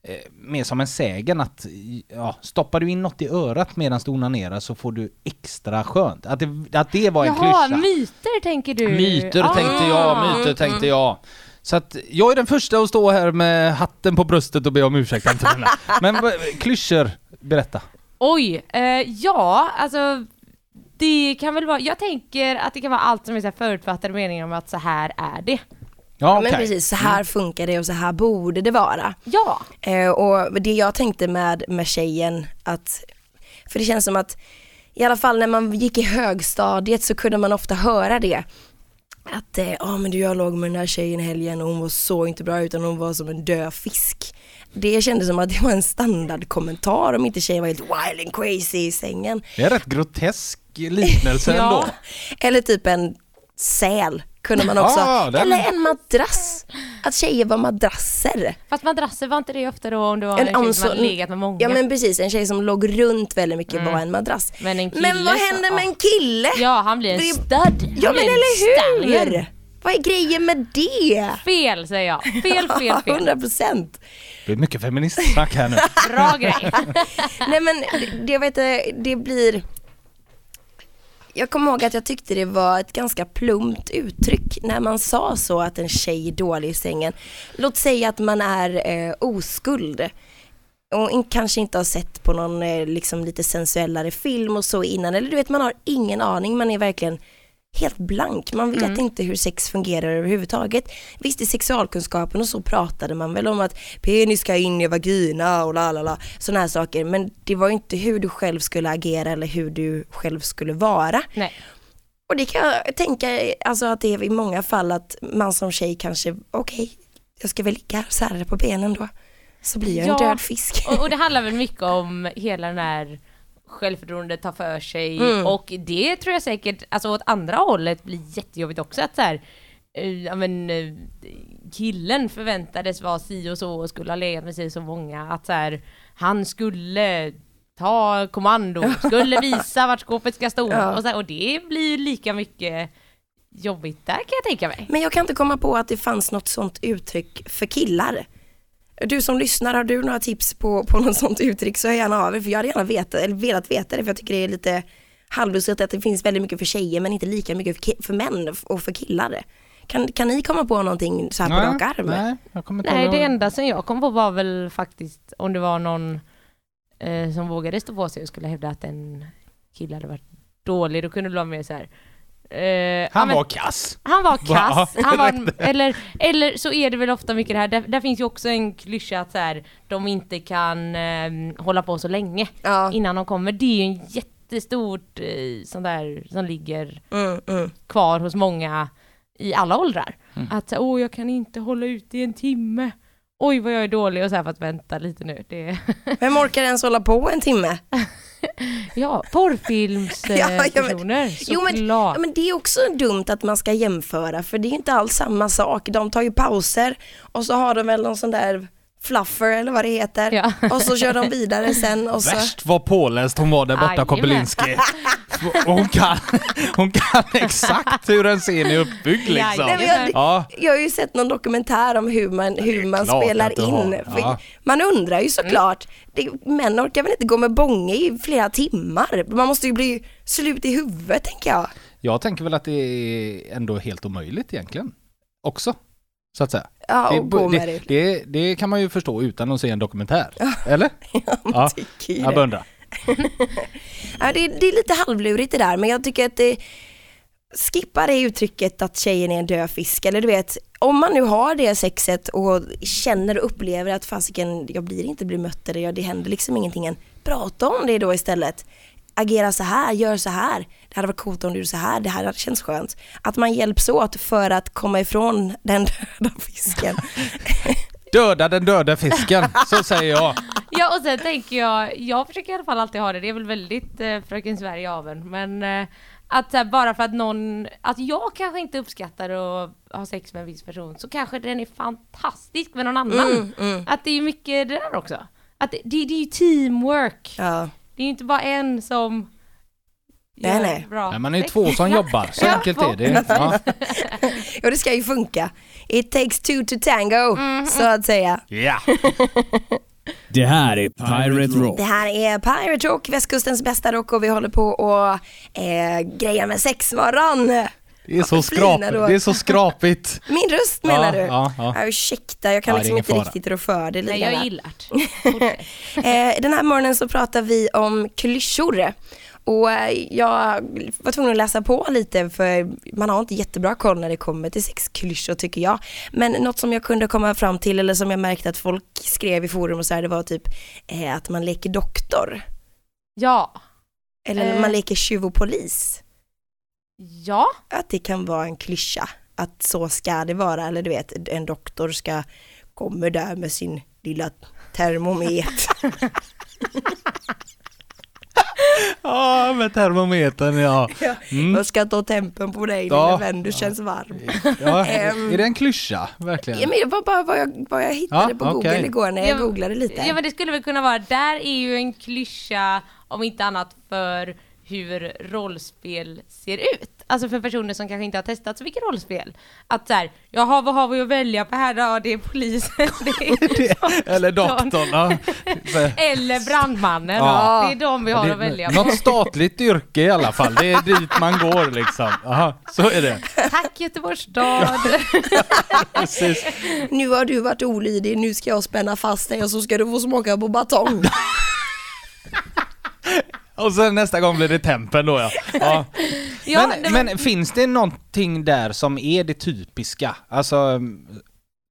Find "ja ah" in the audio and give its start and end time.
39.57-39.97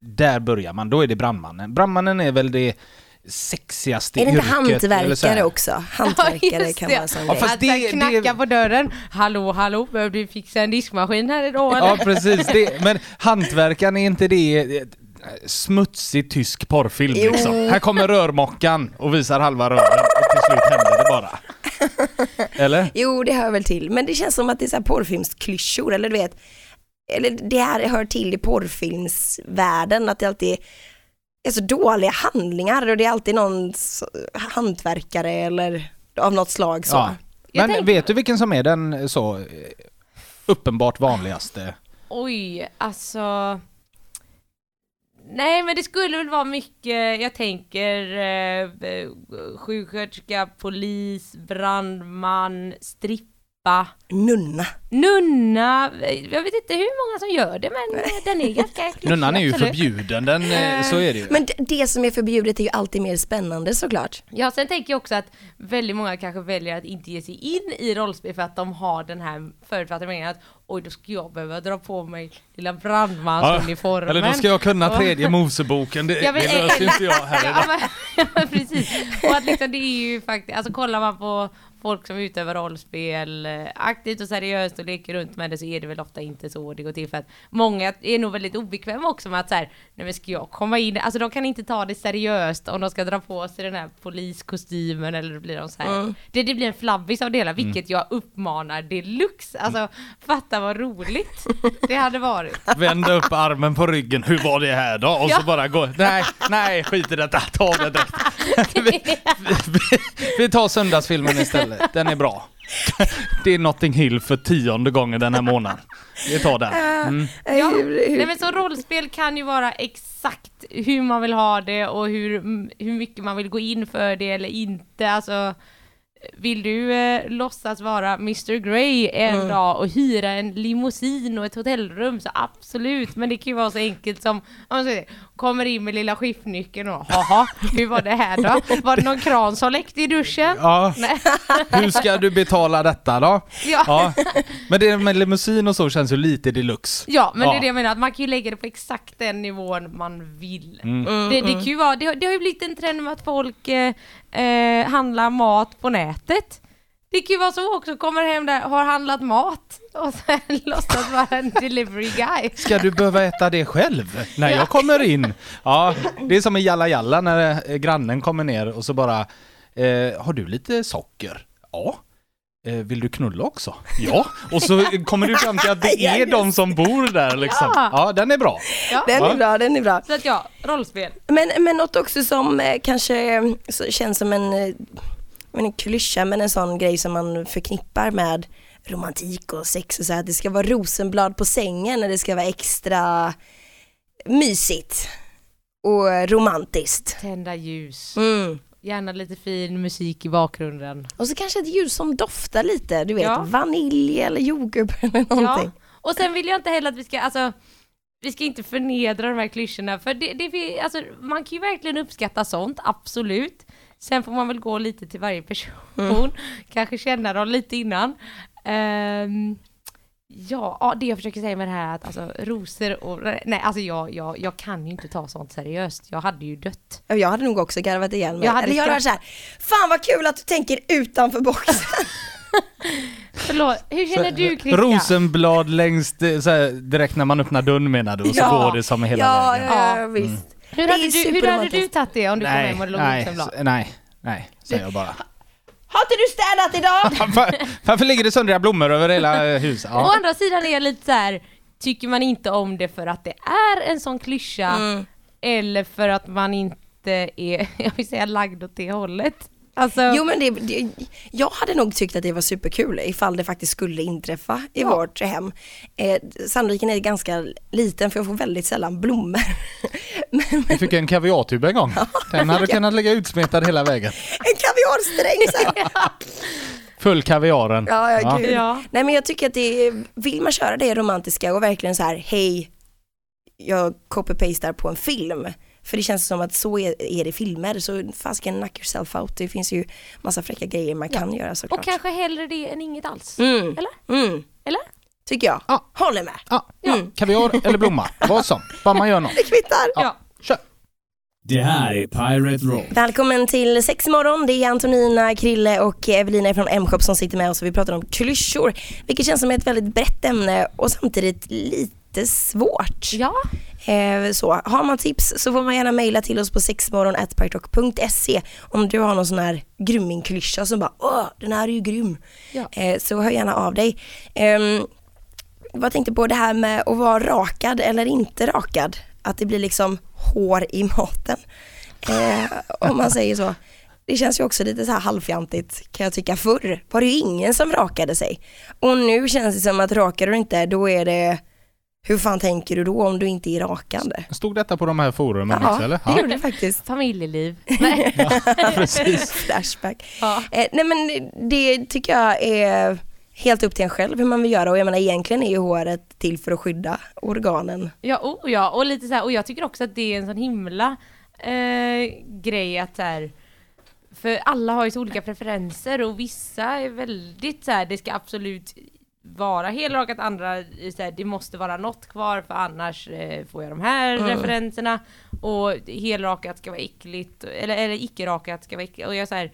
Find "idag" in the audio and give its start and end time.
11.44-11.76, 77.50-77.64, 246.78-247.28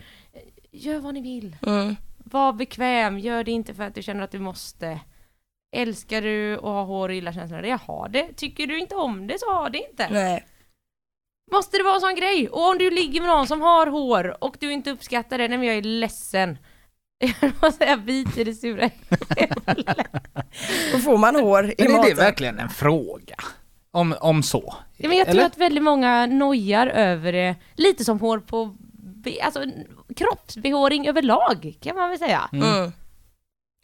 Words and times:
gör 0.71 0.99
vad 0.99 1.15
ni 1.15 1.21
vill. 1.21 1.57
Mm. 1.67 1.97
Var 2.19 2.53
bekväm, 2.53 3.19
gör 3.19 3.45
det 3.45 3.51
inte 3.51 3.75
för 3.75 3.83
att 3.83 3.95
du 3.95 4.03
känner 4.03 4.25
att 4.25 4.31
du 4.31 4.39
måste. 4.39 5.01
Älskar 5.77 6.23
du 6.23 6.55
att 6.55 6.63
ha 6.63 6.83
hår 6.83 7.09
och 7.09 7.15
gillar 7.15 7.33
känslan 7.33 7.59
av 7.59 7.63
det, 7.63 7.75
ha 7.75 8.09
det. 8.09 8.33
Tycker 8.37 8.67
du 8.67 8.79
inte 8.79 8.95
om 8.95 9.27
det 9.27 9.39
så 9.39 9.53
ha 9.53 9.69
det 9.69 9.79
inte. 9.91 10.09
Nej. 10.11 10.47
Måste 11.53 11.77
det 11.77 11.83
vara 11.83 11.95
en 11.95 12.01
sån 12.01 12.15
grej? 12.15 12.49
Och 12.49 12.69
om 12.69 12.79
du 12.79 12.91
ligger 12.91 13.21
med 13.21 13.29
någon 13.29 13.47
som 13.47 13.61
har 13.61 13.87
hår 13.87 14.45
och 14.45 14.57
du 14.61 14.73
inte 14.73 14.91
uppskattar 14.91 15.39
det, 15.39 15.49
nej 15.49 15.59
men 15.59 15.67
jag 15.67 15.77
är 15.77 15.83
ledsen. 15.83 16.59
Jag 17.21 17.53
måste 17.63 17.73
säga 17.85 17.97
bit 17.97 18.39
i 18.39 18.45
det 18.45 18.55
sura 18.55 18.91
Då 20.93 20.99
får 20.99 21.19
man 21.19 21.37
hår 21.37 21.65
i 21.65 21.75
Men 21.79 21.87
är 21.87 21.91
det 21.93 21.97
maten. 21.97 22.17
verkligen 22.17 22.59
en 22.59 22.69
fråga? 22.69 23.35
Om, 23.93 24.15
om 24.21 24.43
så? 24.43 24.75
ja, 24.97 25.09
men 25.09 25.19
Jag 25.19 25.27
tror 25.27 25.37
Eller? 25.37 25.47
att 25.47 25.59
väldigt 25.59 25.83
många 25.85 26.27
nojar 26.27 26.87
över 26.87 27.33
det, 27.33 27.55
lite 27.77 28.05
som 28.05 28.21
hår 28.21 28.39
på, 28.39 28.77
be- 28.93 29.43
alltså 29.45 29.65
kroppsbehåring 30.17 31.09
överlag 31.09 31.77
kan 31.81 31.97
man 31.97 32.11
väl 32.11 32.19
säga. 32.19 32.49
Mm. 32.53 32.93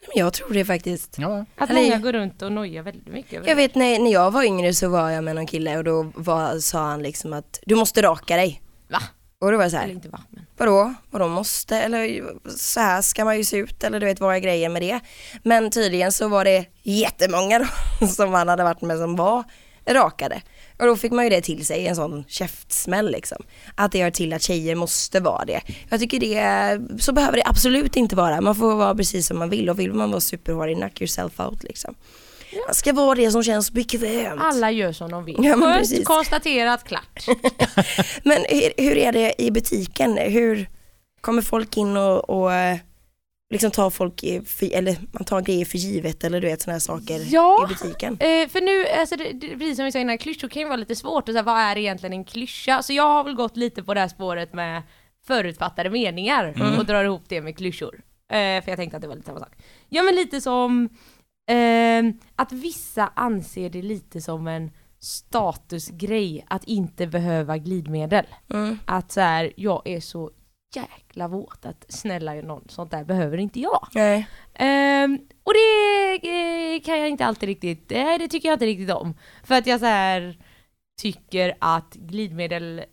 Men 0.08 0.14
jag 0.14 0.32
tror 0.32 0.50
det 0.54 0.64
faktiskt. 0.64 1.16
Ja, 1.18 1.44
Att 1.56 1.70
Eller- 1.70 1.82
många 1.82 1.98
går 1.98 2.12
runt 2.12 2.42
och 2.42 2.52
nojar 2.52 2.82
väldigt 2.82 3.06
mycket 3.08 3.32
över 3.32 3.48
Jag 3.48 3.56
det. 3.56 3.62
vet 3.62 3.74
när, 3.74 3.98
när 3.98 4.12
jag 4.12 4.30
var 4.30 4.42
yngre 4.44 4.74
så 4.74 4.88
var 4.88 5.10
jag 5.10 5.24
med 5.24 5.34
någon 5.34 5.46
kille 5.46 5.78
och 5.78 5.84
då 5.84 6.12
var, 6.14 6.58
sa 6.58 6.78
han 6.78 7.02
liksom 7.02 7.32
att 7.32 7.60
du 7.66 7.74
måste 7.74 8.02
raka 8.02 8.36
dig. 8.36 8.62
Va? 8.88 8.98
Och 9.38 9.50
då 9.50 9.56
var 9.56 9.64
jag 9.64 9.70
så 9.70 9.76
Eller 9.76 9.86
här, 9.86 9.94
inte 9.94 10.08
va, 10.08 10.20
men. 10.30 10.46
vadå? 10.56 10.94
Vadå 11.10 11.28
måste? 11.28 11.76
Eller 11.76 12.24
så 12.56 12.80
här 12.80 13.02
ska 13.02 13.24
man 13.24 13.36
ju 13.36 13.44
se 13.44 13.56
ut 13.56 13.84
eller 13.84 14.00
du 14.00 14.06
vet 14.06 14.20
vad 14.20 14.34
är 14.34 14.38
grejen 14.38 14.72
med 14.72 14.82
det? 14.82 15.00
Men 15.42 15.70
tydligen 15.70 16.12
så 16.12 16.28
var 16.28 16.44
det 16.44 16.64
jättemånga 16.82 17.58
då, 17.58 18.06
som 18.06 18.32
han 18.32 18.48
hade 18.48 18.64
varit 18.64 18.80
med 18.82 18.98
som 18.98 19.16
var 19.16 19.44
rakade. 19.86 20.42
Och 20.78 20.86
då 20.86 20.96
fick 20.96 21.12
man 21.12 21.24
ju 21.24 21.30
det 21.30 21.40
till 21.40 21.66
sig, 21.66 21.86
en 21.86 21.96
sån 21.96 22.24
käftsmäll 22.28 23.10
liksom. 23.10 23.38
Att 23.74 23.92
det 23.92 23.98
gör 23.98 24.10
till 24.10 24.32
att 24.32 24.42
tjejer 24.42 24.74
måste 24.74 25.20
vara 25.20 25.44
det. 25.44 25.60
Jag 25.88 26.00
tycker 26.00 26.20
det, 26.20 26.80
så 27.02 27.12
behöver 27.12 27.36
det 27.36 27.46
absolut 27.46 27.96
inte 27.96 28.16
vara. 28.16 28.40
Man 28.40 28.54
får 28.54 28.74
vara 28.74 28.94
precis 28.94 29.26
som 29.26 29.38
man 29.38 29.50
vill 29.50 29.70
och 29.70 29.78
vill 29.78 29.92
man 29.92 30.10
vara 30.10 30.20
superhårig, 30.20 30.76
knock 30.76 31.00
yourself 31.00 31.40
out 31.40 31.62
liksom. 31.62 31.94
Man 32.66 32.74
ska 32.74 32.92
vara 32.92 33.14
det 33.14 33.30
som 33.30 33.42
känns 33.42 33.70
bekvämt. 33.72 34.40
Alla 34.42 34.70
gör 34.70 34.92
som 34.92 35.10
de 35.10 35.24
vill. 35.24 35.36
Ja, 35.42 35.54
Skönt, 35.54 36.04
konstaterat, 36.04 36.84
klart. 36.84 37.26
Men 38.24 38.44
hur, 38.48 38.82
hur 38.84 38.96
är 38.96 39.12
det 39.12 39.42
i 39.42 39.50
butiken? 39.50 40.16
Hur 40.18 40.68
kommer 41.20 41.42
folk 41.42 41.76
in 41.76 41.96
och, 41.96 42.30
och 42.30 42.52
eh, 42.52 42.78
liksom 43.50 43.70
tar 43.70 43.90
folk, 43.90 44.20
för, 44.46 44.74
eller 44.74 44.96
man 45.12 45.24
tar 45.24 45.40
grejer 45.40 45.64
för 45.64 45.78
givet 45.78 46.24
eller 46.24 46.40
du 46.40 46.46
vet 46.46 46.60
sådana 46.62 46.74
här 46.74 46.80
saker 46.80 47.20
Ja. 47.26 47.64
i 47.70 47.74
butiken? 47.74 48.12
Eh, 48.20 48.48
för 48.48 48.60
nu, 48.60 48.86
alltså 49.00 49.16
det, 49.16 49.32
det, 49.32 49.48
precis 49.48 49.76
som 49.76 49.84
vi 49.84 49.92
sa 49.92 49.98
innan, 49.98 50.18
klyschor 50.18 50.48
kan 50.48 50.62
ju 50.62 50.68
vara 50.68 50.76
lite 50.76 50.96
svårt 50.96 51.28
och 51.28 51.32
så 51.32 51.38
här, 51.38 51.44
vad 51.44 51.58
är 51.58 51.78
egentligen 51.78 52.12
en 52.12 52.24
klyscha? 52.24 52.82
Så 52.82 52.92
jag 52.92 53.02
har 53.08 53.24
väl 53.24 53.34
gått 53.34 53.56
lite 53.56 53.82
på 53.82 53.94
det 53.94 54.00
här 54.00 54.08
spåret 54.08 54.54
med 54.54 54.82
förutfattade 55.26 55.90
meningar 55.90 56.76
och 56.78 56.86
drar 56.86 57.04
ihop 57.04 57.22
det 57.28 57.40
med 57.40 57.56
klyschor. 57.56 58.00
Eh, 58.30 58.36
för 58.36 58.68
jag 58.70 58.76
tänkte 58.76 58.96
att 58.96 59.02
det 59.02 59.08
var 59.08 59.14
lite 59.14 59.26
samma 59.26 59.38
sak. 59.40 59.52
Ja 59.88 60.02
men 60.02 60.14
lite 60.14 60.40
som 60.40 60.88
eh, 61.50 62.14
att 62.36 62.52
vissa 62.52 63.12
anser 63.14 63.70
det 63.70 63.82
lite 63.82 64.20
som 64.20 64.46
en 64.48 64.70
statusgrej 64.98 66.44
att 66.48 66.64
inte 66.64 67.06
behöva 67.06 67.58
glidmedel. 67.58 68.26
Mm. 68.54 68.78
Att 68.84 69.12
så 69.12 69.20
här, 69.20 69.52
jag 69.56 69.82
är 69.84 70.00
så 70.00 70.30
jäkla 70.74 71.28
våt 71.28 71.66
att 71.66 71.84
snälla 71.88 72.34
någon, 72.34 72.64
sånt 72.68 72.90
där 72.90 73.04
behöver 73.04 73.38
inte 73.38 73.60
jag. 73.60 73.88
Nej. 73.94 74.26
Ehm, 74.54 75.18
och 75.44 75.52
det 75.52 76.14
eh, 76.14 76.80
kan 76.80 76.98
jag 76.98 77.08
inte 77.08 77.26
alltid 77.26 77.46
riktigt, 77.46 77.90
nej 77.90 78.18
det 78.18 78.28
tycker 78.28 78.48
jag 78.48 78.56
inte 78.56 78.66
riktigt 78.66 78.90
om. 78.90 79.14
För 79.44 79.54
att 79.54 79.66
jag 79.66 79.80
så 79.80 79.86
här 79.86 80.38
tycker 81.02 81.56
att 81.58 81.94
glidmedel 81.94 82.84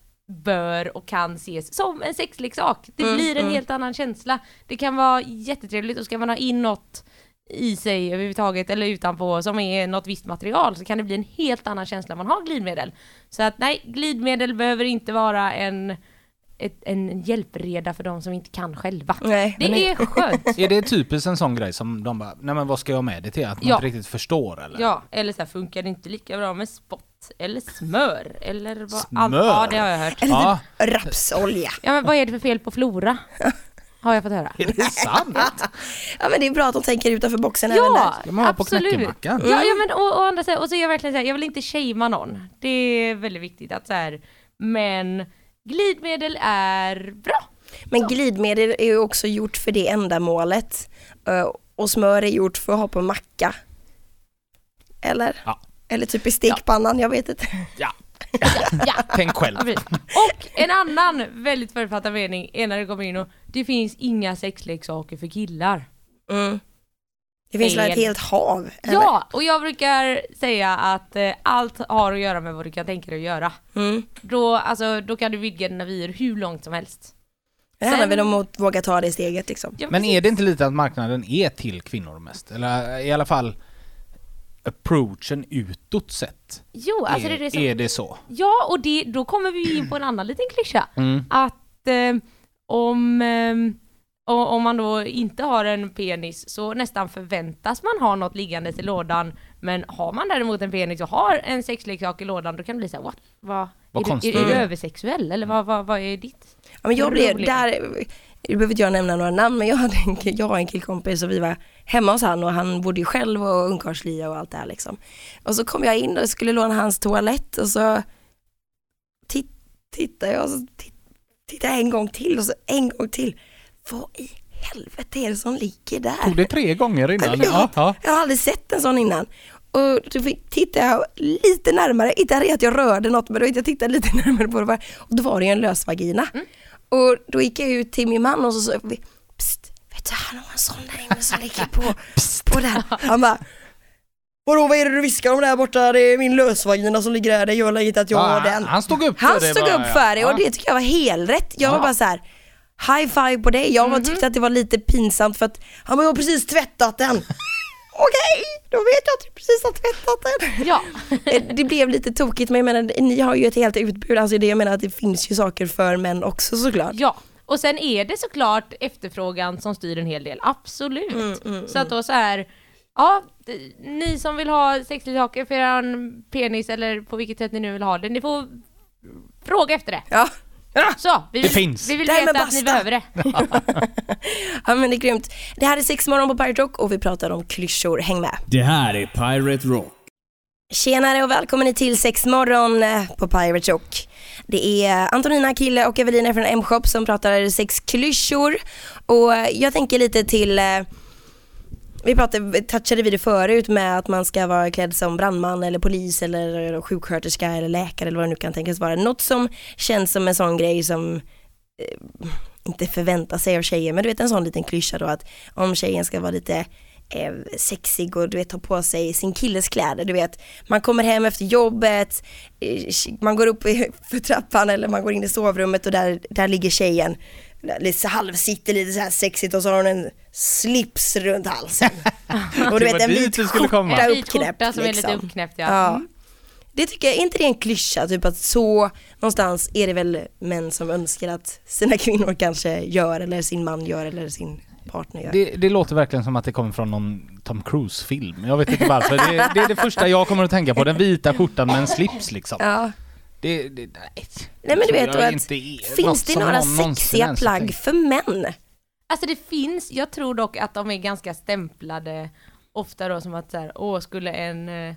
bör 0.43 0.97
och 0.97 1.05
kan 1.05 1.35
ses 1.35 1.75
som 1.75 2.01
en 2.01 2.13
sexleksak. 2.13 2.89
Det 2.95 3.03
Mm, 3.03 3.15
blir 3.15 3.35
en 3.35 3.41
mm. 3.41 3.53
helt 3.53 3.69
annan 3.69 3.93
känsla. 3.93 4.39
Det 4.67 4.77
kan 4.77 4.95
vara 4.95 5.21
jättetrevligt 5.21 5.99
och 5.99 6.05
ska 6.05 6.17
man 6.17 6.29
ha 6.29 6.35
in 6.35 6.61
något 6.61 7.03
i 7.49 7.75
sig 7.75 8.07
överhuvudtaget 8.13 8.69
eller 8.69 8.85
utanpå 8.87 9.41
som 9.43 9.59
är 9.59 9.87
något 9.87 10.07
visst 10.07 10.25
material 10.25 10.75
så 10.75 10.85
kan 10.85 10.97
det 10.97 11.03
bli 11.03 11.15
en 11.15 11.23
helt 11.37 11.67
annan 11.67 11.85
känsla 11.85 12.13
om 12.13 12.17
man 12.17 12.27
har 12.27 12.45
glidmedel. 12.45 12.91
Så 13.29 13.43
att 13.43 13.57
nej, 13.57 13.81
glidmedel 13.85 14.53
behöver 14.53 14.85
inte 14.85 15.11
vara 15.13 15.53
en, 15.53 15.95
ett, 16.57 16.77
en 16.85 17.21
hjälpreda 17.21 17.93
för 17.93 18.03
de 18.03 18.21
som 18.21 18.33
inte 18.33 18.49
kan 18.49 18.75
själva. 18.75 19.15
Nej. 19.21 19.55
Det 19.59 19.89
är 19.89 19.95
skönt. 19.95 20.47
Är 20.59 20.69
det 20.69 20.81
typiskt 20.81 21.27
en 21.27 21.37
sån 21.37 21.55
grej 21.55 21.73
som 21.73 22.03
de 22.03 22.19
bara, 22.19 22.33
nej 22.41 22.55
men 22.55 22.67
vad 22.67 22.79
ska 22.79 22.91
jag 22.91 23.03
med 23.03 23.23
det 23.23 23.31
till? 23.31 23.45
Att 23.45 23.57
man 23.63 23.67
Ja. 23.67 23.75
inte 23.75 23.85
riktigt 23.87 24.07
förstår 24.07 24.63
eller? 24.65 24.79
Ja, 24.81 25.03
eller 25.11 25.33
så 25.33 25.41
här, 25.41 25.45
funkar 25.45 25.83
det 25.83 25.89
inte 25.89 26.09
lika 26.09 26.37
bra 26.37 26.53
med 26.53 26.69
spott 26.69 27.31
eller 27.37 27.61
smör 27.61 28.37
eller 28.41 28.75
vad? 28.75 28.89
Smör? 28.91 29.45
ja, 29.45 29.67
det 29.71 29.77
har 29.77 29.87
jag 29.87 29.97
hört. 29.97 30.23
Eller 30.23 30.33
Ja. 30.33 30.59
typ 30.79 30.93
rapsolja. 30.93 31.69
Ja, 31.81 31.91
men 31.91 32.03
vad 32.03 32.15
är 32.15 32.25
det 32.25 32.31
för 32.31 32.39
fel 32.39 32.59
på 32.59 32.71
Flora? 32.71 33.17
Har 34.03 34.13
jag 34.13 34.23
fått 34.23 34.31
höra. 34.31 34.51
Är 34.57 34.73
det 34.73 34.83
sant? 34.83 35.37
Ja 36.19 36.29
men 36.29 36.39
det 36.39 36.47
är 36.47 36.51
bra 36.51 36.65
att 36.65 36.73
de 36.73 36.83
tänker 36.83 37.11
utanför 37.11 37.37
boxen 37.37 37.71
även 37.71 37.83
Ja, 37.83 38.13
där. 38.15 38.21
Ska 38.21 38.31
man 38.31 38.45
ha 38.45 38.53
på 38.53 38.61
absolut. 38.61 38.93
knäckemackan? 38.93 39.41
Ja, 39.43 39.63
ja 39.63 39.75
men 39.75 39.95
och, 39.97 40.17
och 40.17 40.25
andra 40.25 40.43
sidan, 40.43 40.61
och 40.63 40.69
så 40.69 40.75
är 40.75 40.81
jag 40.81 40.89
verkligen 40.89 41.13
så 41.13 41.17
här, 41.17 41.25
jag 41.25 41.33
vill 41.33 41.43
inte 41.43 41.61
shamea 41.61 42.07
någon. 42.07 42.49
Det 42.59 42.67
är 42.69 43.15
väldigt 43.15 43.43
viktigt 43.43 43.71
att 43.71 43.87
så 43.87 43.93
här, 43.93 44.21
men 44.59 45.25
glidmedel 45.69 46.37
är 46.41 47.11
bra. 47.11 47.43
Men 47.85 48.07
glidmedel 48.07 48.75
är 48.79 48.85
ju 48.85 48.97
också 48.97 49.27
gjort 49.27 49.57
för 49.57 49.71
det 49.71 49.87
ändamålet. 49.89 50.89
Eh, 51.27 51.47
Och 51.75 51.89
smör 51.89 52.21
är 52.21 52.27
gjort 52.27 52.57
för 52.57 52.73
att 52.73 52.79
ha 52.79 52.87
på 52.87 53.01
macka. 53.01 53.55
Eller? 55.01 55.41
Ja. 55.45 55.59
Eller 55.87 56.05
typ 56.05 56.27
i 56.27 56.31
stekpannan, 56.31 56.99
jag 56.99 57.09
vet 57.09 57.29
inte. 57.29 57.47
Ja. 57.77 57.93
Ja. 58.85 58.93
Tänk 59.15 59.35
själv. 59.35 59.57
Och 59.59 60.47
en 60.55 60.71
annan 60.71 61.25
väldigt 61.31 61.71
förutfattad 61.71 62.13
mening 62.13 62.49
är 62.53 62.67
när 62.67 62.77
det 62.77 62.85
kommer 62.85 63.03
in 63.03 63.17
och 63.17 63.27
det 63.45 63.65
finns 63.65 63.95
inga 63.99 64.35
sexleksaker 64.35 65.17
för 65.17 65.27
killar. 65.27 65.85
Mm. 66.31 66.59
Det 67.51 67.57
finns 67.57 67.77
väl 67.77 67.91
ett 67.91 67.97
helt 67.97 68.17
hav? 68.17 68.69
eller? 68.83 68.93
Ja, 68.93 69.27
och 69.33 69.43
jag 69.43 69.61
brukar 69.61 70.21
säga 70.39 70.77
att 70.77 71.15
eh, 71.15 71.31
allt 71.43 71.77
har 71.89 72.13
att 72.13 72.19
göra 72.19 72.41
med 72.41 72.53
vad 72.53 72.65
du 72.65 72.71
kan 72.71 72.85
tänka 72.85 73.11
dig 73.11 73.19
att 73.19 73.25
göra. 73.25 73.51
Mm. 73.75 74.03
Då, 74.21 74.55
alltså, 74.55 75.01
då 75.01 75.15
kan 75.15 75.31
du 75.31 75.37
vidga 75.37 75.69
dina 75.69 75.85
vyer 75.85 76.07
hur 76.09 76.35
långt 76.35 76.63
som 76.63 76.73
helst. 76.73 77.15
Det 77.77 77.85
handlar 77.85 78.07
väl 78.07 78.19
om 78.19 78.33
att 78.33 78.59
våga 78.59 78.81
ta 78.81 79.01
det 79.01 79.11
steget 79.11 79.49
liksom. 79.49 79.75
Ja, 79.79 79.87
Men 79.91 80.05
är 80.05 80.21
det 80.21 80.29
inte 80.29 80.43
lite 80.43 80.65
att 80.65 80.73
marknaden 80.73 81.23
är 81.23 81.49
till 81.49 81.81
kvinnor 81.81 82.19
mest? 82.19 82.51
Eller 82.51 82.99
i 82.99 83.11
alla 83.11 83.25
fall 83.25 83.55
approachen 84.63 85.45
utåt 85.49 86.11
sett? 86.11 86.63
Jo, 86.71 87.05
alltså 87.05 87.27
det 87.27 87.35
är 87.35 87.39
det 87.39 87.51
som... 87.51 87.61
är 87.61 87.75
det 87.75 87.89
så? 87.89 88.17
Ja, 88.27 88.67
och 88.69 88.79
det, 88.79 89.03
då 89.03 89.25
kommer 89.25 89.51
vi 89.51 89.77
in 89.77 89.89
på 89.89 89.95
en 89.95 90.03
annan 90.03 90.27
liten 90.27 90.45
klyscha. 90.53 90.87
Mm. 90.95 91.23
Att 91.29 91.87
eh, 91.87 92.15
om... 92.67 93.21
Eh, 93.21 93.55
om 94.25 94.63
man 94.63 94.77
då 94.77 95.03
inte 95.03 95.43
har 95.43 95.65
en 95.65 95.89
penis 95.89 96.49
så 96.49 96.73
nästan 96.73 97.09
förväntas 97.09 97.83
man 97.83 98.07
ha 98.07 98.15
något 98.15 98.35
liggandes 98.35 98.79
i 98.79 98.81
lådan. 98.81 99.33
Men 99.59 99.85
har 99.87 100.13
man 100.13 100.27
däremot 100.27 100.61
en 100.61 100.71
penis 100.71 101.01
och 101.01 101.09
har 101.09 101.41
en 101.43 101.63
sexleksak 101.63 102.21
i 102.21 102.25
lådan 102.25 102.55
då 102.55 102.63
kan 102.63 102.75
det 102.75 102.77
bli 102.77 102.89
såhär, 102.89 103.03
what? 103.03 103.17
Vad, 103.39 103.67
Vad 103.91 104.07
är, 104.07 104.21
du, 104.21 104.39
är, 104.39 104.43
är 104.43 104.45
du 104.45 104.53
översexuell 104.53 105.31
eller 105.31 105.47
vad, 105.47 105.65
vad, 105.65 105.85
vad 105.85 105.99
är 105.99 106.17
ditt? 106.17 106.57
Ja, 106.81 106.87
men 106.87 106.95
jag 106.95 107.11
Roligt. 107.11 107.45
där, 107.45 107.79
nu 108.49 108.55
behöver 108.55 108.73
inte 108.73 108.81
jag 108.81 108.91
nämna 108.91 109.15
några 109.15 109.31
namn, 109.31 109.57
men 109.57 109.67
jag 109.67 109.75
hade 109.75 109.95
en, 109.95 110.17
jag 110.37 110.49
och 110.49 110.57
en 110.57 110.67
killkompis 110.67 111.23
och 111.23 111.31
vi 111.31 111.39
var 111.39 111.57
hemma 111.85 112.11
hos 112.11 112.21
han 112.21 112.43
och 112.43 112.51
han 112.51 112.81
bodde 112.81 113.01
ju 113.01 113.05
själv 113.05 113.43
och 113.43 113.69
ungkarlslya 113.69 114.29
och 114.29 114.37
allt 114.37 114.51
det 114.51 114.57
här 114.57 114.65
liksom. 114.65 114.97
Och 115.43 115.55
så 115.55 115.65
kom 115.65 115.83
jag 115.83 115.97
in 115.97 116.17
och 116.17 116.29
skulle 116.29 116.51
låna 116.51 116.73
hans 116.75 116.99
toalett 116.99 117.57
och 117.57 117.67
så 117.69 118.03
tit, 119.27 119.51
tittade 119.95 120.31
jag 120.31 120.43
och 120.43 120.49
så 120.49 120.57
tit, 120.77 120.93
tittade 121.49 121.73
jag 121.73 121.81
en 121.81 121.89
gång 121.89 122.07
till 122.07 122.37
och 122.39 122.45
så 122.45 122.53
en 122.65 122.89
gång 122.89 123.09
till. 123.09 123.39
Vad 123.91 124.09
i 124.17 124.29
helvete 124.73 125.19
är 125.19 125.29
det 125.29 125.35
som 125.35 125.55
ligger 125.55 125.99
där? 125.99 126.23
Tog 126.23 126.35
det 126.35 126.45
tre 126.45 126.75
gånger 126.75 127.11
innan? 127.11 127.39
Ja, 127.39 127.45
Ja, 127.45 127.69
ja. 127.75 127.95
Jag 128.03 128.11
har 128.11 128.21
aldrig 128.21 128.39
sett 128.39 128.71
en 128.71 128.81
sån 128.81 128.97
innan. 128.97 129.25
Och 129.71 129.99
då 130.11 130.19
tittade 130.49 130.85
jag 130.85 131.05
lite 131.15 131.71
närmare, 131.71 132.13
inte 132.13 132.37
att 132.53 132.61
jag 132.61 132.77
rörde 132.77 133.09
något 133.09 133.29
men 133.29 133.41
då 133.41 133.47
jag 133.55 133.65
tittade 133.65 133.93
lite 133.93 134.09
närmare 134.25 134.47
på 134.47 134.61
det 134.61 134.79
och 134.97 135.15
då 135.15 135.23
var 135.23 135.39
det 135.39 135.45
ju 135.45 135.51
en 135.51 135.61
lös 135.61 135.87
vagina. 135.87 136.27
Och 136.93 137.17
då 137.27 137.41
gick 137.41 137.59
jag 137.59 137.69
ut 137.69 137.91
till 137.91 138.07
min 138.07 138.21
man 138.21 138.45
och 138.45 138.53
så 138.53 138.61
sa 138.61 138.79
vi, 138.83 139.01
Psst, 139.37 139.71
vet 139.93 140.05
du 140.05 140.11
han 140.15 140.37
har 140.37 140.51
en 140.51 140.57
sån 140.59 140.75
där 140.91 141.05
inne 141.11 141.21
som 141.21 141.39
ligger 141.39 141.65
på, 141.65 141.81
på 142.51 142.59
där. 142.59 142.83
Han 143.07 143.21
bara, 143.21 143.37
Vadå 144.45 144.67
vad 144.67 144.77
är 144.77 144.85
det 144.85 144.91
du 144.95 145.01
viskar 145.01 145.33
om 145.33 145.41
där 145.41 145.55
borta? 145.55 145.91
Det 145.93 145.99
är 145.99 146.17
min 146.17 146.35
lösvagina 146.35 147.01
som 147.01 147.13
ligger 147.13 147.31
där, 147.39 147.45
det 147.45 147.53
gör 147.53 147.79
inget 147.79 147.97
att 147.97 148.11
jag 148.11 148.17
har 148.17 148.33
Ja, 148.37 148.39
den. 148.51 148.63
Han 148.63 148.83
stod 148.83 149.03
upp 149.03 149.15
Han 149.19 149.39
för 149.39 149.47
det. 149.47 149.53
stod 149.53 149.63
bara, 149.63 149.75
upp 149.87 149.93
för 149.93 150.15
det 150.15 150.25
och 150.25 150.31
Ja. 150.31 150.35
det 150.37 150.51
tycker 150.51 150.67
jag 150.67 150.73
var 150.73 150.81
helt 150.81 151.29
rätt. 151.29 151.53
Jag 151.57 151.69
var 151.69 151.77
Ja. 151.77 151.81
bara 151.81 151.93
så 151.93 152.03
här. 152.03 152.21
High 152.87 153.07
five 153.13 153.37
på 153.43 153.49
dig. 153.49 153.73
Jag 153.75 153.89
Mhm. 153.89 154.03
tyckte 154.03 154.27
att 154.27 154.33
det 154.33 154.39
var 154.39 154.49
lite 154.49 154.79
pinsamt 154.79 155.37
för 155.37 155.45
att 155.45 155.59
han 155.83 155.97
bara, 155.97 156.03
jag 156.03 156.09
har 156.09 156.15
precis 156.15 156.45
tvättat 156.45 156.97
den. 156.97 157.21
Okej, 157.95 158.43
då 158.69 158.77
vet 158.77 159.03
jag 159.05 159.13
att 159.19 159.25
du 159.25 159.31
precis 159.31 159.63
har 159.63 159.71
tvättat 159.71 160.21
den. 160.57 160.67
Ja. 160.67 160.81
Eh, 161.33 161.43
Det 161.55 161.63
blev 161.63 161.89
lite 161.89 162.11
tokigt 162.13 162.51
men 162.51 162.57
jag 162.59 162.65
menar 162.65 163.01
ni 163.01 163.19
har 163.19 163.35
ju 163.35 163.45
ett 163.45 163.55
helt 163.55 163.77
utbud. 163.77 164.17
Alltså 164.17 164.37
det 164.37 164.47
jag 164.47 164.57
menar 164.57 164.73
att 164.73 164.79
det 164.81 164.89
finns 164.89 165.31
ju 165.31 165.35
saker 165.35 165.65
för 165.65 165.97
män 165.97 166.23
också 166.23 166.57
såklart. 166.57 166.91
Ja, 166.93 167.15
och 167.45 167.59
sen 167.59 167.77
är 167.77 168.05
det 168.05 168.19
såklart 168.19 168.73
efterfrågan 168.79 169.61
som 169.61 169.75
styr 169.75 169.97
en 169.97 170.05
hel 170.05 170.23
del, 170.23 170.39
absolut. 170.41 171.45
Mm, 171.45 171.67
så 171.67 171.79
att 171.79 171.89
då 171.89 172.03
så 172.03 172.11
här, 172.13 172.47
ja, 172.95 173.23
ni 173.79 174.19
som 174.19 174.35
vill 174.37 174.49
ha 174.49 174.83
sexleksaker 174.87 175.45
för 175.45 175.55
er 175.55 176.11
penis 176.31 176.69
eller 176.69 177.01
på 177.01 177.15
vilket 177.15 177.37
sätt 177.37 177.51
ni 177.51 177.59
nu 177.59 177.73
vill 177.73 177.83
ha 177.83 177.97
det, 177.97 178.09
ni 178.09 178.21
får 178.21 178.47
fråga 179.45 179.75
efter 179.75 179.91
det. 179.91 180.03
Ja. 180.09 180.29
Så, 180.97 181.23
vi 181.33 181.41
Det 181.41 181.47
vill, 181.47 181.51
finns. 181.55 181.89
vi 181.89 181.95
vill 181.95 182.07
Nej, 182.07 182.25
veta 182.25 182.43
att 182.43 182.53
ni 182.53 182.63
behöver 182.63 182.91
det. 182.91 183.01
ja 184.67 184.75
men 184.75 184.89
det 184.89 184.95
är 184.95 184.97
grymt. 184.99 185.29
Det 185.55 185.65
här 185.65 185.77
är 185.77 185.81
sex 185.81 186.07
morgon 186.07 186.27
på 186.27 186.37
Pirate 186.43 186.61
Rock 186.61 186.79
och 186.79 186.91
vi 186.91 186.97
pratar 186.99 187.29
om 187.29 187.45
klyschor. 187.45 187.99
Häng 187.99 188.21
med. 188.21 188.37
Det 188.45 188.63
här 188.63 188.93
är 188.93 189.05
Pirate 189.05 189.67
Rock. 189.67 189.93
Tjenare 190.73 191.23
och 191.23 191.31
välkommen 191.31 191.73
till 191.73 191.97
sex 191.97 192.25
morgon 192.25 192.83
eh, 192.83 193.07
på 193.17 193.27
Pirate 193.27 193.71
Rock. 193.71 194.07
Det 194.47 194.85
är 194.85 195.13
Antonina, 195.15 195.53
Kille 195.55 195.85
och 195.85 195.99
Evelina 195.99 196.33
från 196.33 196.43
M-shop 196.43 196.81
som 196.85 197.05
pratar 197.05 197.49
sex 197.49 197.79
klyschor. 197.79 198.57
Och 199.05 199.35
eh, 199.35 199.49
jag 199.49 199.73
tänker 199.73 199.99
lite 199.99 200.23
till 200.23 200.59
eh, 200.59 200.65
vi 202.03 202.15
pratade, 202.15 202.61
touchade 202.61 203.01
vid 203.01 203.13
det 203.13 203.17
förut 203.17 203.67
med 203.67 203.97
att 203.97 204.07
man 204.07 204.25
ska 204.25 204.47
vara 204.47 204.71
klädd 204.71 204.95
som 204.95 205.17
brandman 205.17 205.63
eller 205.63 205.79
polis 205.79 206.21
eller 206.21 206.81
sjuksköterska 206.81 207.51
eller 207.51 207.69
läkare 207.69 208.07
eller 208.07 208.17
vad 208.17 208.25
det 208.25 208.29
nu 208.29 208.35
kan 208.35 208.53
tänkas 208.53 208.79
vara. 208.79 208.95
Något 208.95 209.21
som 209.21 209.49
känns 209.77 210.11
som 210.11 210.27
en 210.27 210.35
sån 210.35 210.57
grej 210.57 210.83
som 210.83 211.15
eh, 211.15 211.97
inte 212.63 212.87
förväntar 212.87 213.37
sig 213.37 213.57
av 213.57 213.61
tjejer, 213.61 213.93
men 213.93 214.03
du 214.03 214.09
vet 214.09 214.19
en 214.19 214.29
sån 214.29 214.43
liten 214.43 214.63
klyscha 214.63 214.97
då 214.97 215.05
att 215.05 215.25
om 215.53 215.75
tjejen 215.75 216.05
ska 216.05 216.19
vara 216.19 216.31
lite 216.31 216.65
eh, 217.09 217.31
sexig 217.57 218.17
och 218.17 218.29
du 218.29 218.37
vet 218.37 218.49
ta 218.49 218.59
på 218.59 218.83
sig 218.83 219.13
sin 219.13 219.33
killes 219.33 219.69
kläder, 219.69 220.05
du 220.05 220.13
vet 220.13 220.41
man 220.67 220.81
kommer 220.81 221.03
hem 221.03 221.25
efter 221.25 221.45
jobbet, 221.45 222.23
eh, 222.59 222.93
man 223.21 223.35
går 223.35 223.47
upp 223.47 223.63
för 224.09 224.19
trappan 224.19 224.69
eller 224.69 224.87
man 224.87 225.03
går 225.03 225.13
in 225.13 225.23
i 225.23 225.29
sovrummet 225.29 225.85
och 225.85 225.91
där, 225.91 226.19
där 226.29 226.47
ligger 226.47 226.69
tjejen 226.69 227.15
lite 227.79 228.07
halvsitter 228.07 228.73
lite 228.73 228.91
så 228.91 228.99
här 228.99 229.09
sexigt 229.09 229.53
och 229.53 229.63
så 229.63 229.69
har 229.69 229.77
hon 229.77 229.87
en 229.87 230.09
slips 230.31 231.15
runt 231.15 231.47
halsen. 231.47 231.89
och 232.71 232.79
du 232.79 232.85
Det 232.85 232.93
vet 232.93 233.01
en 233.01 233.09
vit 233.09 233.49
skjorta 233.49 233.77
En 233.77 234.11
vit 234.11 234.25
uppknäppt 234.25 234.75
som 234.75 234.83
är 234.83 234.87
lite 234.87 235.07
liksom. 235.07 235.27
uppknäppt 235.27 235.53
ja. 235.57 235.65
Ja. 235.67 235.89
Mm. 235.89 236.07
Det 236.75 236.85
tycker 236.85 237.07
jag, 237.07 237.17
är 237.17 237.21
inte 237.21 237.37
det 237.37 237.43
en 237.43 237.53
klyscha? 237.53 238.07
Typ 238.07 238.25
att 238.25 238.37
så 238.37 238.89
någonstans 239.19 239.69
är 239.73 239.87
det 239.87 239.93
väl 239.93 240.19
män 240.39 240.71
som 240.71 240.89
önskar 240.89 241.27
att 241.27 241.59
sina 241.65 241.97
kvinnor 241.97 242.35
kanske 242.39 242.79
gör 242.79 243.19
eller 243.19 243.41
sin 243.41 243.63
man 243.63 243.85
gör 243.85 244.05
eller 244.05 244.29
sin 244.29 244.61
partner 244.91 245.21
gör. 245.21 245.31
Det, 245.31 245.45
det 245.45 245.69
låter 245.69 245.95
verkligen 245.95 246.23
som 246.23 246.35
att 246.35 246.45
det 246.45 246.51
kommer 246.51 246.71
från 246.71 246.91
någon 246.91 247.39
Tom 247.43 247.61
Cruise-film. 247.61 248.45
Jag 248.47 248.57
vet 248.57 248.69
inte 248.69 248.85
varför. 248.85 249.17
Det, 249.17 249.51
det 249.53 249.59
är 249.59 249.67
det 249.67 249.75
första 249.75 250.07
jag 250.07 250.27
kommer 250.27 250.43
att 250.43 250.51
tänka 250.51 250.75
på. 250.75 250.83
Den 250.83 250.97
vita 250.97 251.33
skjortan 251.33 251.67
med 251.67 251.77
en 251.77 251.87
slips 251.87 252.31
liksom. 252.31 252.57
Ja. 252.61 252.91
Det, 253.43 253.69
det, 253.69 253.87
nej. 253.93 254.27
Nej 254.61 254.77
men 254.77 254.87
du 254.87 254.93
vet 254.93 255.15
att 255.15 255.33
inte 255.33 255.55
är 255.55 255.95
finns 255.95 256.23
det 256.23 256.39
några 256.39 256.61
sexiga 256.61 257.35
plagg 257.35 257.73
för 257.73 257.93
män? 257.93 258.53
Alltså 259.07 259.25
det 259.25 259.35
finns, 259.35 259.91
jag 259.91 260.11
tror 260.11 260.35
dock 260.35 260.57
att 260.57 260.73
de 260.73 260.91
är 260.91 260.97
ganska 260.97 261.33
stämplade 261.33 262.29
ofta 262.71 263.07
då 263.07 263.21
som 263.21 263.33
att 263.33 263.51
så 263.51 263.57
här, 263.57 263.71
åh 263.75 263.99
skulle 263.99 264.31
en 264.31 264.69
eh, 264.69 264.95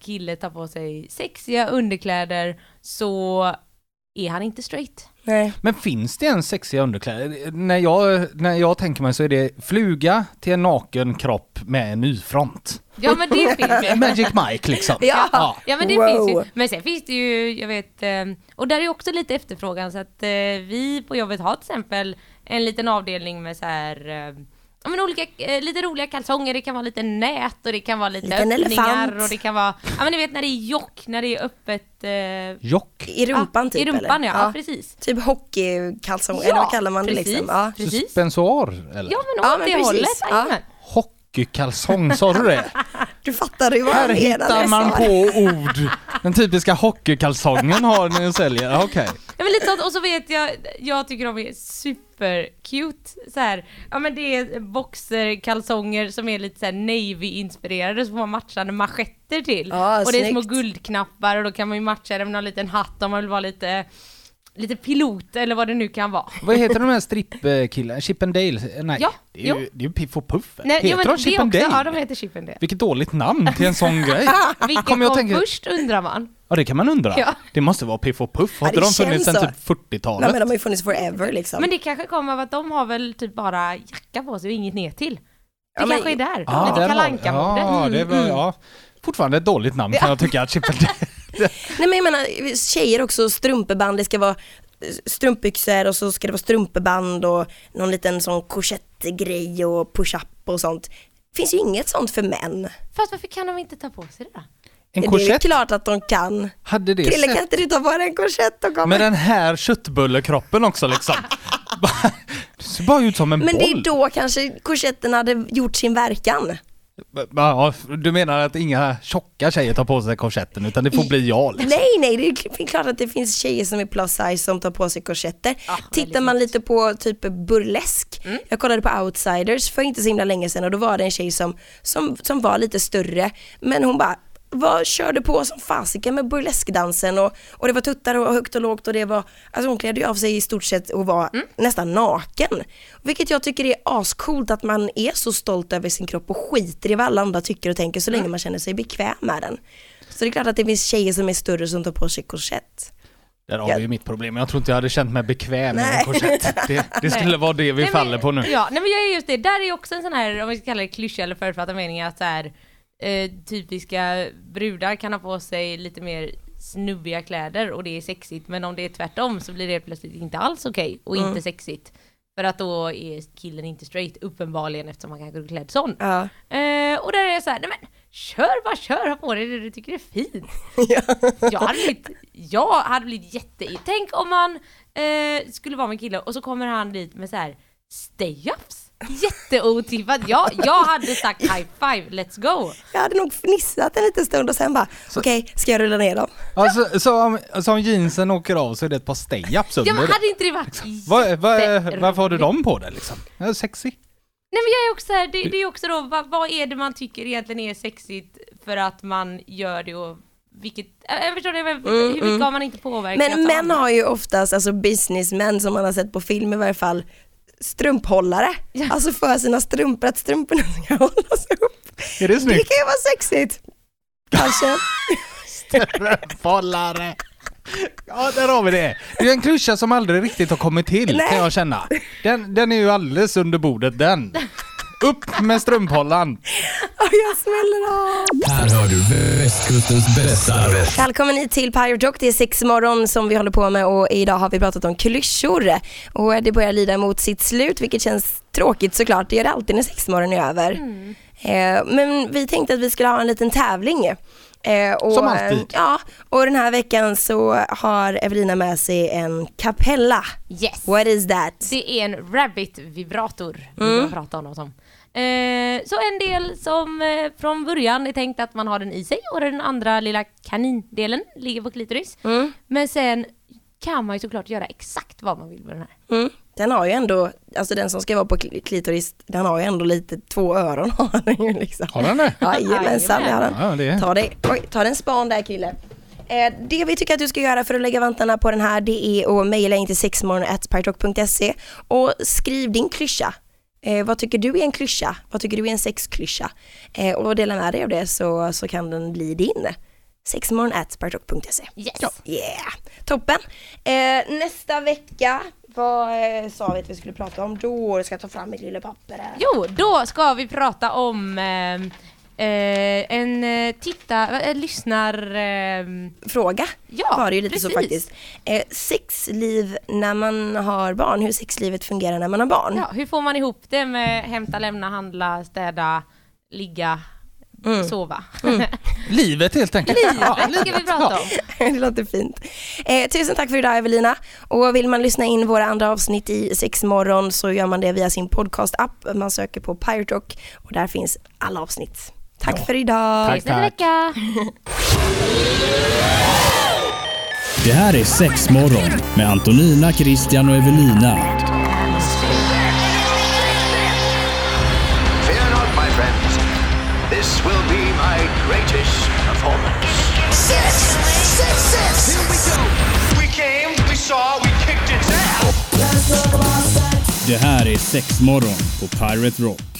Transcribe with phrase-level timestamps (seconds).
[0.00, 3.42] kille ta på sig sexiga underkläder så
[4.14, 5.09] är han inte straight.
[5.22, 5.52] Nej.
[5.60, 7.50] Men finns det ens sexiga underkläder?
[7.50, 11.92] När jag, när jag tänker mig så är det fluga till en naken kropp med
[11.92, 12.82] en nyfront.
[12.96, 13.96] Ja men det finns ju.
[13.96, 14.96] Magic Mike liksom.
[15.00, 15.28] Ja.
[15.32, 15.56] Ja.
[15.66, 16.06] Ja men det Wow.
[16.06, 16.50] finns ju.
[16.54, 19.98] Men sen finns det ju, jag vet, eh, och där är också lite efterfrågan så
[19.98, 20.28] att eh,
[20.68, 24.34] vi på jobbet har till exempel en liten avdelning med så här eh,
[24.84, 27.98] Ja men olika, eh, lite roliga kalsonger, det kan vara lite nät och det kan
[27.98, 29.22] vara lite Liten öppningar elefant.
[29.22, 31.44] och det kan vara, ja men ni vet när det är jock, när det är
[31.44, 33.04] öppet eh, Jock.
[33.08, 34.26] I rumpan ja, typ I rumpan eller?
[34.34, 34.52] ja, ja.
[34.52, 34.94] precis.
[34.96, 37.46] Typ hockeykalsong eller vad kallar man det precis, liksom?
[37.48, 37.72] Ja.
[37.76, 38.00] Precis.
[38.00, 39.12] Suspensoar eller?
[39.12, 39.86] Ja men Ja, åt men det precis.
[39.86, 40.28] hållet, Ja.
[40.30, 40.62] jajamän.
[40.80, 42.70] Hockeykalsong, sa du det?
[43.22, 45.04] Du fattar ju vad Här jag menar hittar man på
[45.38, 45.90] ord.
[46.22, 48.70] Den typiska hockeykalsongen har ni säljer.
[48.70, 49.08] Ja, Okej.
[49.36, 52.09] Ja men lite sånt, och så vet jag, jag tycker de är super
[52.62, 53.64] cute så här.
[53.90, 58.72] Ja men det är boxerkalsonger som är lite så här navy-inspirerade så får man matchande
[58.72, 59.68] manschetter till.
[59.68, 60.54] Ja, och det är små snyggt.
[60.54, 63.28] guldknappar och då kan man ju matcha det med någon liten hatt om man vill
[63.30, 63.84] vara lite
[64.56, 66.24] Lite pilot eller vad det nu kan vara.
[66.42, 68.00] Vad heter de här strippkillarna?
[68.00, 68.60] Chip and Dale?
[68.82, 69.66] Nej, Ja, det är ju, jo.
[69.72, 70.60] det är ju Piff och Puff.
[70.64, 71.76] Nej, heter jo, de det Chip and också, Dale?
[71.78, 72.58] Ja de heter Chip and Dale.
[72.60, 74.28] Vilket dåligt namn till en sån grej.
[74.66, 76.28] Vilken Kommer jag kom tänka- först undrar man.
[76.48, 77.14] Ja det kan man undra.
[77.18, 77.34] Ja.
[77.52, 78.60] Det måste vara Piff och Puff.
[78.60, 80.30] Har Ja, de funnits sedan typ Nej 40-talet?
[80.30, 81.60] men de har ju funnits forever liksom.
[81.60, 84.52] Men det kanske kommer av att de har väl typ bara jacka på sig och
[84.54, 85.14] inget ner till.
[85.14, 85.20] Det
[85.80, 86.44] Ja, men- kanske är där.
[86.46, 87.64] Ja, Lite Anka-modet.
[87.64, 88.54] Ja, det var, Mm, ja.
[89.04, 90.46] Fortfarande ett dåligt namn kan jag tycka.
[90.46, 90.92] Chip and Dale.
[91.78, 94.30] Nej men jag menar tjejer också, strumpeband, det ska vara
[94.80, 100.28] eh, strumpbyxor och så ska det vara strumpeband och någon liten sån korsettgrej och push-up
[100.48, 100.90] och sånt.
[101.36, 102.68] Finns ju inget sånt för män.
[102.96, 104.40] Fast varför kan de inte ta på sig det då?
[104.92, 105.42] En det är korsett?
[105.42, 106.50] klart att de kan.
[106.62, 108.86] Hade det Krille kan inte du ta på dig en korsett och komma?
[108.86, 111.14] med den här köttbullekroppen också liksom?
[112.56, 113.58] det ser bara ut som en Men boll.
[113.58, 116.58] det är då kanske korsetten hade gjort sin verkan.
[117.36, 121.28] Ja, du menar att inga tjocka tjejer tar på sig korsetten utan det får bli
[121.28, 121.68] jag liksom?
[121.68, 124.70] Nej, nej, det är klart att det finns tjejer som är plus size som tar
[124.70, 125.54] på sig korsetter.
[125.92, 130.24] Tittar väldigt man lite på typ burlesk, jag kollade på outsiders för inte så himla
[130.24, 133.84] länge sedan och då var det en tjej som, som, som var lite större, men
[133.84, 134.16] hon bara
[134.50, 138.60] var, körde på som fasiken med burleskdansen och, och det var tuttar och högt och
[138.60, 141.30] lågt och det var, alltså hon klädde ju av sig i stort sett och var
[141.56, 142.62] nästan naken.
[143.02, 146.90] Vilket jag tycker är ascoolt att man är så stolt över sin kropp och skiter
[146.90, 149.56] i vad alla andra tycker och tänker så länge man känner sig bekväm med den.
[150.08, 152.24] Så det är klart att det finns tjejer som är större som tar på sig
[152.24, 152.92] korsett.
[153.48, 153.76] Där har Ja.
[153.76, 154.36] vi ju mitt problem.
[154.36, 155.98] Jag tror inte jag hade känt mig bekväm i Nej.
[155.98, 156.56] en korsett.
[156.68, 158.40] Det, det skulle vara det vi Nej, faller men, på nu.
[158.46, 160.48] Ja, nej men jag är just det, där är ju också en sån här, om
[160.48, 162.52] vi ska kalla det klyscha eller förutfattad mening, att så här,
[163.00, 168.48] eh, typiska brudar kan ha på sig lite mer snubbiga kläder och det är sexigt,
[168.48, 171.92] men om det är tvärtom så blir det plötsligt inte alls okej och inte sexigt.
[172.38, 175.96] För att då är killen inte straight, uppenbarligen eftersom han kanske är klädd sån.
[175.98, 176.20] Ja.
[176.56, 179.46] Eh, och där är jag så här, nej men kör bara kör, ha på dig
[179.46, 180.46] det du tycker är fint.
[181.52, 183.66] jag hade blivit, jag hade blivit jätte...
[183.84, 184.58] Tänk om man
[184.94, 187.56] eh, skulle vara med en kille och så kommer han dit med så här
[187.90, 188.89] stay-ups.
[189.08, 190.20] Jätteotippat.
[190.28, 192.72] Jag, jag hade sagt high five, let's go.
[192.92, 194.86] Jag hade nog fnissat en liten stund och sen bara,
[195.16, 196.26] okej, ska jag rulla ner dem?
[196.56, 199.80] Alltså, så, om, så om jeansen åker av så är det ett par stay-ups Ja
[199.80, 200.12] under men det.
[200.12, 202.02] hade inte det varit Vad- vad- jätteroligt?
[202.02, 203.16] varför har du dem på dig liksom?
[203.38, 203.88] Ja, sexy.
[204.52, 206.66] Nej men jag är också så här, det, det är också då, vad, vad är
[206.66, 210.16] det man tycker egentligen är sexigt för att man gör det och
[210.62, 213.90] vilket, jag jag förstår det, men hur mycket har man inte påverkat Men män har
[213.90, 217.04] ju oftast, alltså businessmän som man har sett på film i varje fall,
[217.64, 218.54] strumphållare.
[218.90, 222.00] Alltså för sina strumpor, att strumporna ska hållas upp.
[222.20, 222.68] Är det Det snyggt?
[222.68, 223.60] kan ju vara sexigt.
[224.30, 224.76] Kanske.
[226.42, 227.14] Bollare.
[228.06, 228.96] Ja, där har vi det.
[229.18, 231.28] Det är en klyscha som aldrig riktigt har kommit till, Nej.
[231.28, 231.88] kan jag känna.
[232.22, 234.36] Den, den är ju alldeles under bordet, den.
[235.04, 236.32] Upp med strumphållaren.
[236.96, 238.26] Och jag smäller av.
[238.50, 239.02] Här hör du
[239.42, 240.54] västkustens bästa.
[240.96, 242.16] Välkommen hit till Pirate Rock.
[242.20, 244.94] Det är sex morgon som vi håller på med och idag har vi pratat om
[244.94, 245.70] klyschor.
[246.12, 249.30] Och det börjar lida mot sitt slut vilket känns tråkigt såklart.
[249.30, 250.72] Det gör det alltid när sexmorgon är över.
[251.42, 254.06] Eh, men vi tänkte att vi skulle ha en liten tävling.
[254.62, 255.58] Eh, och, Som alltid.
[255.58, 260.24] eh, Ja, och den här veckan så har Evelina med sig en kapella.
[260.48, 260.86] Yes!
[260.88, 261.54] What is that?
[261.70, 263.96] Det är en rabbit vibrator, mm.
[263.96, 264.72] jag prata om dem som.
[265.12, 269.04] Eh, så en del som eh, från början är tänkt att man har den i
[269.04, 272.18] sig och den andra lilla kanindelen ligger på klitoris.
[272.66, 273.24] Men sen
[273.84, 276.16] kan man ju såklart göra exakt vad man vill med den här.
[276.18, 276.30] Mm.
[276.56, 279.64] Den har ju ändå, alltså den som ska vara på kli- klitoris, den har ju
[279.64, 281.86] ändå lite, två öron har den ju liksom.
[281.92, 282.34] Har den det?
[282.40, 283.54] Jajamensan, det har den.
[283.60, 285.74] Ja, det är- Ta, det, oj, ta den span där kille.
[286.28, 288.80] Eh, det vi tycker att du ska göra för att lägga vantarna på den här
[288.80, 291.54] det är att mejla in till sexmorgon.partrock.se
[291.88, 293.34] och skriv din klyscha.
[293.82, 295.16] Eh, vad tycker du är en klyscha?
[295.30, 296.50] Vad tycker du är en sexklyscha?
[296.94, 299.66] Eh, och dela med dig av det så, så kan den bli din.
[300.28, 302.00] sexmorgon.partrock.se Yes!
[302.24, 302.72] Yeah,
[303.04, 303.38] toppen.
[303.84, 306.08] Eh, nästa vecka, vad
[306.44, 308.02] eh, sa vi att vi skulle prata om då?
[308.04, 309.34] Ska jag ta fram mitt lilla papper här?
[309.38, 311.38] Jo, då ska vi prata om
[312.40, 315.14] eh, en eh, titta, eh, lyssnar...
[315.36, 315.86] Eh,
[316.28, 317.82] Fråga Ja, var det ju lite så precis.
[318.08, 318.12] faktiskt.
[318.44, 322.76] Eh, sexliv när man har barn, hur sexlivet fungerar när man har barn.
[322.76, 326.02] ja, hur får man ihop det med hämta, lämna, handla, städa,
[326.50, 327.00] ligga,
[327.88, 328.24] sova?
[329.10, 329.98] Livet helt enkelt.
[330.48, 331.28] Livet ska vi prata om.
[331.58, 332.40] det låter fint.
[332.84, 334.16] Eh, tusen tack för idag Evelina.
[334.48, 338.10] Och vill man lyssna in våra andra avsnitt i sexmorgon så gör man det via
[338.10, 339.14] sin podcast-app.
[339.14, 342.12] Man söker på Pirate Rock och där finns alla avsnitt.
[342.44, 343.26] Tack för idag.
[343.28, 343.62] Tack, tack.
[343.62, 344.14] vecka!
[347.64, 351.16] Det här är Sexmorgon med Antonina, Christian och Evelina.
[355.26, 356.38] Fear not, my friends.
[357.10, 359.86] This will be my greatest performance.
[360.30, 360.74] Six,
[361.36, 362.16] six, six.
[362.16, 362.60] Here we go.
[363.20, 365.66] We came, we saw, we kicked its ass.
[367.26, 369.79] Det här är Sexmorgon på Pirate Rock.